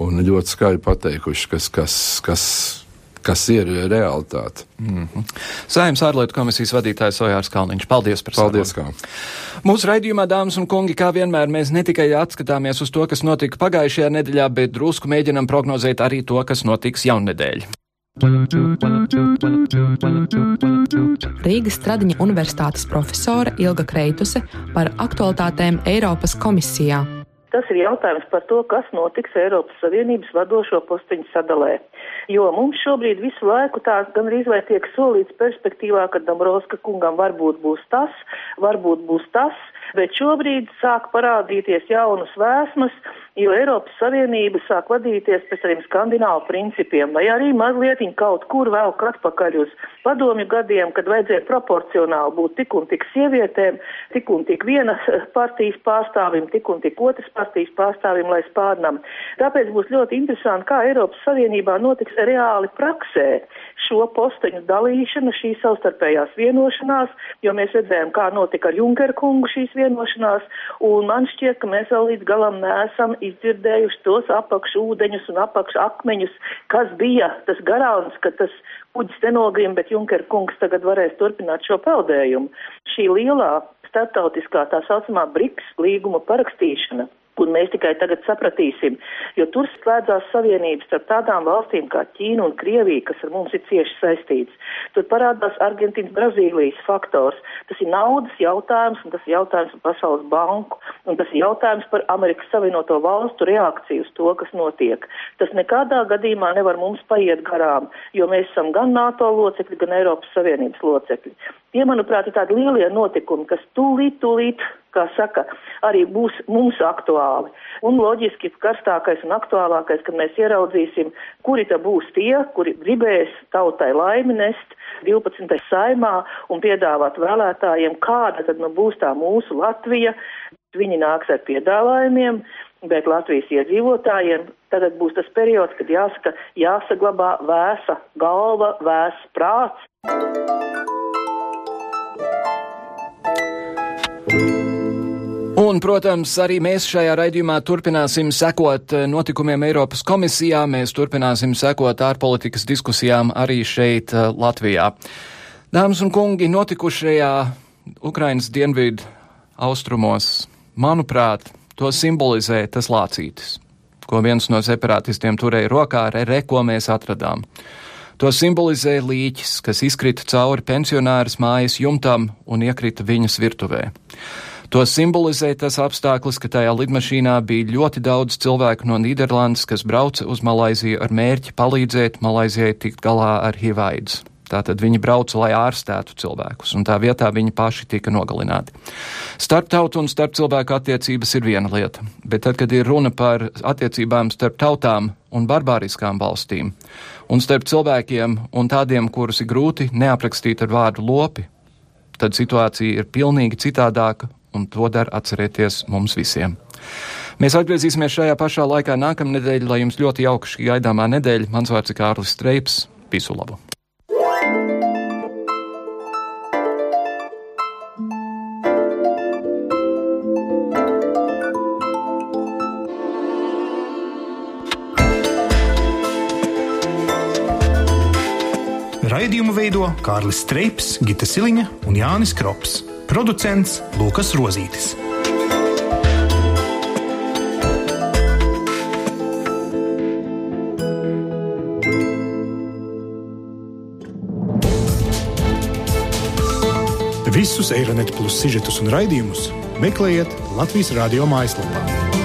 un 0.00 0.20
ļoti 0.24 0.54
skaļi 0.54 0.80
pateikuši, 0.84 1.48
kas, 1.52 1.68
kas, 1.72 1.94
kas 2.24 2.44
kas 3.22 3.48
ir 3.52 3.66
realitāte. 3.90 4.64
Mm 4.78 5.08
-hmm. 5.08 5.24
Saimnes 5.68 6.02
ārlietu 6.02 6.34
komisijas 6.34 6.72
vadītājs 6.72 7.20
Ojārs 7.20 7.50
Kalniņš. 7.50 7.86
Paldies 7.86 8.22
par 8.22 8.34
Paldies, 8.34 8.72
kā. 8.74 8.86
Mūsu 9.64 9.86
raidījumā, 9.86 10.26
dāmas 10.26 10.56
un 10.56 10.66
kungi, 10.66 10.94
kā 10.94 11.12
vienmēr, 11.12 11.48
mēs 11.48 11.70
ne 11.70 11.82
tikai 11.82 12.08
atskatāmies 12.12 12.82
uz 12.82 12.90
to, 12.90 13.06
kas 13.06 13.22
notika 13.22 13.56
pagājušajā 13.56 14.08
nedēļā, 14.10 14.48
bet 14.48 14.72
drusku 14.72 15.08
mēģinam 15.08 15.46
prognozēt 15.46 16.00
arī 16.00 16.24
to, 16.24 16.44
kas 16.44 16.64
notiks 16.64 17.04
jaunedēļ. 17.04 17.66
Rīgas 21.44 21.78
Stradiņa 21.78 22.18
Universitātes 22.18 22.88
profesore 22.90 23.54
Ilga 23.58 23.84
Kreituse 23.84 24.42
par 24.74 24.90
aktualitātēm 24.98 25.80
Eiropas 25.86 26.34
komisijā. 26.34 27.19
Tas 27.50 27.66
ir 27.72 27.80
jautājums 27.80 28.26
par 28.30 28.44
to, 28.46 28.60
kas 28.70 28.86
notiks 28.94 29.34
Eiropas 29.34 29.78
Savienības 29.82 30.30
vadošo 30.36 30.78
posteņu 30.86 31.26
sadalē. 31.32 31.78
Jo 32.30 32.46
mums 32.54 32.78
šobrīd 32.84 33.18
visu 33.24 33.48
laiku 33.48 33.82
tā 33.86 33.96
gan 34.14 34.30
arī 34.30 34.44
vai 34.46 34.60
tiek 34.68 34.86
solīts 34.94 35.34
perspektīvā, 35.40 36.06
ka 36.12 36.22
Dombrovska 36.28 36.78
kungam 36.86 37.18
varbūt 37.18 37.58
būs 37.64 37.82
tas, 37.90 38.14
varbūt 38.62 39.02
būs 39.08 39.26
tas, 39.34 39.56
bet 39.98 40.14
šobrīd 40.14 40.70
sāk 40.78 41.10
parādīties 41.14 41.90
jaunas 41.90 42.30
vēsmas, 42.38 42.94
jo 43.40 43.54
Eiropas 43.56 43.94
Savienība 44.00 44.60
sāk 44.66 44.90
vadīties 44.92 45.46
pēc 45.50 45.62
tādiem 45.62 45.82
skandināvu 45.86 46.44
principiem, 46.48 47.14
vai 47.16 47.26
arī 47.32 47.52
mazliet 47.56 48.02
kaut 48.16 48.46
kur 48.52 48.70
vēl 48.72 48.94
atpakaļ 49.10 49.56
uz 49.62 49.72
padomju 50.04 50.46
gadiem, 50.50 50.92
kad 50.96 51.08
vajadzēja 51.10 51.46
proporcionāli 51.48 52.36
būt 52.36 52.56
tik 52.60 52.74
un 52.78 52.86
tik 52.90 53.04
sievietēm, 53.12 53.80
tik 54.14 54.30
un 54.32 54.44
tik 54.48 54.64
vienas 54.68 55.02
partijas 55.36 55.76
pārstāvim, 55.86 56.48
tik 56.54 56.68
un 56.72 56.80
tik 56.84 57.00
otras 57.00 57.28
partijas 57.36 57.72
pārstāvim, 57.76 58.30
lai 58.32 58.42
spārnam. 58.48 59.00
Tāpēc 59.40 59.72
būs 59.74 59.90
ļoti 59.92 60.20
interesanti, 60.22 60.68
kā 60.70 60.82
Eiropas 60.88 61.20
Savienībā 61.26 61.78
notiks 61.82 62.16
reāli 62.28 62.70
praksē 62.78 63.28
šo 63.88 64.06
posteņu 64.16 64.62
dalīšana, 64.68 65.32
šī 65.40 65.54
savstarpējās 65.62 66.36
vienošanās, 66.38 67.12
jo 67.44 67.54
mēs 67.56 67.74
redzējām, 67.74 68.12
kā 68.16 68.28
notika 68.36 68.70
ar 68.70 68.78
Junkeru 68.78 69.16
kungu 69.18 69.50
šīs 69.50 69.74
vienošanās, 69.78 70.46
un 70.86 71.08
man 71.10 71.26
šķiet, 71.34 71.58
ka 71.60 71.70
mēs 71.70 71.90
vēl 71.92 72.12
līdz 72.12 72.28
galam 72.28 72.60
neesam 72.62 73.16
izdzirdējuši 73.30 74.00
tos 74.06 74.30
apakšu 74.34 74.82
ūdeņus 74.92 75.28
un 75.32 75.40
apakšu 75.44 75.80
akmeņus, 75.82 76.34
kas 76.72 76.90
bija 77.00 77.30
tas 77.48 77.60
garants, 77.68 78.16
ka 78.24 78.32
tas 78.40 78.54
kuģis 78.96 79.22
nenogrim, 79.24 79.76
bet 79.78 79.92
Junker 79.94 80.26
kungs 80.32 80.58
tagad 80.62 80.86
varēs 80.86 81.16
turpināt 81.22 81.66
šo 81.66 81.78
peldējumu. 81.86 82.50
Šī 82.94 83.08
lielā 83.14 83.52
starptautiskā 83.90 84.66
tā 84.70 84.82
saucamā 84.88 85.26
BRICS 85.34 85.74
līguma 85.82 86.22
parakstīšana 86.28 87.08
un 87.40 87.52
mēs 87.54 87.70
tikai 87.72 87.94
tagad 88.00 88.22
sapratīsim, 88.26 88.98
jo 89.38 89.46
tur 89.54 89.68
slēdzās 89.78 90.26
savienības 90.32 90.88
starp 90.88 91.06
tādām 91.10 91.48
valstīm 91.48 91.88
kā 91.92 92.04
Ķīna 92.18 92.46
un 92.48 92.56
Krievija, 92.60 93.06
kas 93.08 93.22
ar 93.26 93.32
mums 93.34 93.54
ir 93.56 93.62
cieši 93.68 93.96
saistīts. 94.00 94.72
Tur 94.94 95.06
parādās 95.10 95.56
Argentīnas, 95.64 96.14
Brazīlijas 96.16 96.80
faktors. 96.86 97.38
Tas 97.70 97.80
ir 97.82 97.90
naudas 97.92 98.34
jautājums, 98.42 99.00
un 99.04 99.14
tas 99.14 99.24
ir 99.26 99.36
jautājums 99.36 99.76
par 99.76 99.94
Pasaules 99.94 100.26
banku, 100.32 100.80
un 101.08 101.18
tas 101.20 101.30
ir 101.32 101.42
jautājums 101.44 101.86
par 101.92 102.04
Amerikas 102.12 102.50
Savienoto 102.52 103.00
valstu 103.04 103.48
reakciju 103.48 104.04
uz 104.06 104.12
to, 104.18 104.34
kas 104.40 104.52
notiek. 104.56 105.06
Tas 105.42 105.52
nekādā 105.56 106.02
gadījumā 106.10 106.52
nevar 106.58 106.78
mums 106.80 107.02
paiet 107.10 107.44
garām, 107.46 107.88
jo 108.16 108.28
mēs 108.30 108.48
esam 108.50 108.72
gan 108.76 108.94
NATO 108.96 109.30
locekļi, 109.38 109.80
gan 109.80 109.96
Eiropas 110.00 110.30
Savienības 110.36 110.84
locekļi. 110.84 111.34
Tie, 111.70 111.84
manuprāt, 111.86 112.26
ir 112.26 112.34
tādi 112.34 112.56
lielie 112.58 112.88
notikumi, 112.90 113.46
kas 113.50 113.62
tūlīt, 113.78 114.18
tūlīt, 114.24 114.62
kā 114.94 115.06
saka, 115.16 115.44
arī 115.86 116.04
būs 116.08 116.36
mums 116.50 116.78
aktuāli. 116.84 117.50
Un 117.86 117.98
loģiski 118.00 118.52
karstākais 118.62 119.22
un 119.26 119.34
aktuālākais, 119.36 120.02
kad 120.06 120.18
mēs 120.18 120.38
ieraudzīsim, 120.40 121.12
kuri 121.46 121.66
tad 121.70 121.84
būs 121.86 122.08
tie, 122.16 122.34
kuri 122.56 122.76
gribēs 122.82 123.32
tautai 123.54 123.92
laimi 123.96 124.36
nest 124.38 124.76
12. 125.06 125.60
saimā 125.70 126.20
un 126.52 126.62
piedāvāt 126.64 127.18
vēlētājiem, 127.20 127.98
kāda 128.04 128.46
tad 128.48 128.62
nu 128.62 128.72
būs 128.74 128.98
tā 129.02 129.14
mūsu 129.16 129.60
Latvija. 129.60 130.14
Viņi 130.78 131.00
nāks 131.02 131.30
ar 131.32 131.40
piedāvājumiem, 131.48 132.44
bet 132.90 133.08
Latvijas 133.10 133.50
iedzīvotājiem 133.50 134.46
tagad 134.70 134.94
būs 135.00 135.16
tas 135.16 135.26
periods, 135.34 135.74
kad 135.78 135.90
jāsaka, 135.90 136.34
jāsaglabā 136.60 137.32
vēsa 137.48 137.98
galva, 138.22 138.76
vēs 138.86 139.26
prāts. 139.34 139.90
Un, 145.80 145.86
protams, 145.88 146.34
arī 146.44 146.58
mēs 146.60 146.84
šajā 146.92 147.14
raidījumā 147.16 147.54
turpināsim 147.64 148.28
sekot 148.36 148.92
eh, 148.92 149.06
notikumiem 149.08 149.62
Eiropas 149.64 150.02
komisijā, 150.04 150.66
mēs 150.68 150.92
turpināsim 150.92 151.54
sekot 151.56 152.02
ārpolitikas 152.04 152.66
diskusijām 152.68 153.30
arī 153.32 153.62
šeit, 153.64 154.12
eh, 154.12 154.26
Latvijā. 154.28 154.90
Dāmas 155.72 156.02
un 156.04 156.12
kungi, 156.12 156.50
notikušajā 156.52 157.30
Ukrainas 158.10 158.50
dienvidu 158.52 159.08
austrumos, 159.56 160.44
manuprāt, 160.76 161.48
to 161.80 161.88
simbolizē 161.88 162.60
tas 162.68 162.92
lācītis, 162.92 163.56
ko 164.04 164.20
viens 164.20 164.50
no 164.52 164.60
separātistiem 164.60 165.40
turēja 165.40 165.72
rokā, 165.72 166.04
re, 166.12 166.26
re, 166.28 166.42
ko 166.44 166.60
mēs 166.60 166.92
atradām. 166.92 167.46
To 168.20 168.28
simbolizē 168.28 168.98
līķis, 169.00 169.56
kas 169.64 169.80
izkrita 169.88 170.28
cauri 170.28 170.60
pensionāras 170.60 171.40
mājas 171.40 171.80
jumtam 171.80 172.34
un 172.44 172.68
iekrita 172.68 173.00
viņas 173.00 173.40
virtuvē. 173.40 173.86
To 174.70 174.84
simbolizē 174.86 175.48
tas 175.58 175.80
apstākļus, 175.82 176.36
ka 176.38 176.48
tajā 176.54 176.70
lidmašīnā 176.78 177.32
bija 177.42 177.72
ļoti 177.74 177.98
daudz 178.06 178.36
cilvēku 178.38 178.86
no 178.86 179.00
Nīderlandes, 179.02 179.64
kas 179.66 179.82
brauca 179.82 180.28
uz 180.30 180.44
Malaiziju 180.46 181.00
ar 181.02 181.10
mērķi 181.10 181.56
palīdzēt 181.58 182.20
Malaizijai 182.22 182.76
tikt 182.78 183.02
galā 183.02 183.40
ar 183.48 183.58
HIV-AIDS. 183.58 184.20
Tātad 184.50 184.78
viņi 184.78 185.02
brauca, 185.02 185.40
lai 185.42 185.50
ārstētu 185.58 186.14
cilvēkus, 186.22 186.76
un 186.78 186.86
tā 186.86 187.00
vietā 187.02 187.32
viņi 187.34 187.50
paši 187.50 187.88
tika 187.90 188.14
nogalināti. 188.14 188.70
Starptautu 189.42 190.04
un 190.04 190.10
starp 190.10 190.38
cilvēku 190.38 190.78
attiecības 190.78 191.34
ir 191.34 191.46
viena 191.50 191.70
lieta, 191.74 192.06
bet 192.22 192.46
tad, 192.46 192.54
kad 192.58 192.70
ir 192.70 192.86
runa 192.86 193.10
par 193.10 193.48
attiecībām 193.50 194.30
starp 194.30 194.58
tautām 194.58 195.12
un 195.34 195.50
barbāriskām 195.50 196.22
valstīm, 196.22 196.70
un 197.26 197.42
starp 197.42 197.66
cilvēkiem 197.66 198.38
un 198.54 198.70
tādiem, 198.70 199.10
kurus 199.10 199.42
ir 199.42 199.50
grūti 199.50 199.90
neaprakstīt 199.90 200.62
ar 200.62 200.76
vārdu 200.78 201.10
lopi, 201.10 201.50
tad 202.22 202.38
situācija 202.38 203.02
ir 203.02 203.10
pilnīgi 203.10 203.58
citādāka 203.66 204.30
un 204.54 204.66
to 204.70 204.88
dara 204.92 205.12
atcerēties 205.20 205.84
mums 205.88 206.16
visiem. 206.18 206.56
Mēs 207.40 207.56
atgriezīsimies 207.56 208.12
šajā 208.12 208.36
pašā 208.36 208.66
laikā 208.68 208.98
nākamnedēļ, 209.00 209.64
lai 209.70 209.80
jums 209.80 209.96
ļoti 210.00 210.26
jauka 210.26 210.50
šī 210.50 210.68
gaidāmā 210.68 211.08
nedēļa. 211.16 211.48
Mans 211.54 211.72
vārds 211.72 211.92
ir 211.92 211.96
Kārlis 211.96 212.36
Streips. 212.36 212.84
Visu 213.10 213.36
labu! 213.38 213.56
Raidījumu 229.10 229.52
veido 229.56 229.88
Kārlis 230.04 230.44
Streips, 230.44 230.94
Gita 231.00 231.26
Siliņa 231.26 231.66
un 231.88 231.96
Jānis 231.98 232.36
Krops. 232.36 232.80
Producents 233.10 233.80
Lukas 233.98 234.28
Rozītis. 234.38 234.92
Visus 247.34 247.72
Eironet 247.74 248.14
plus 248.14 248.38
sižetus 248.38 248.78
un 248.78 248.94
raidījumus 248.94 249.48
meklējiet 249.82 250.30
Latvijas 250.54 250.94
radio 250.94 251.26
mājaslapā. 251.26 252.19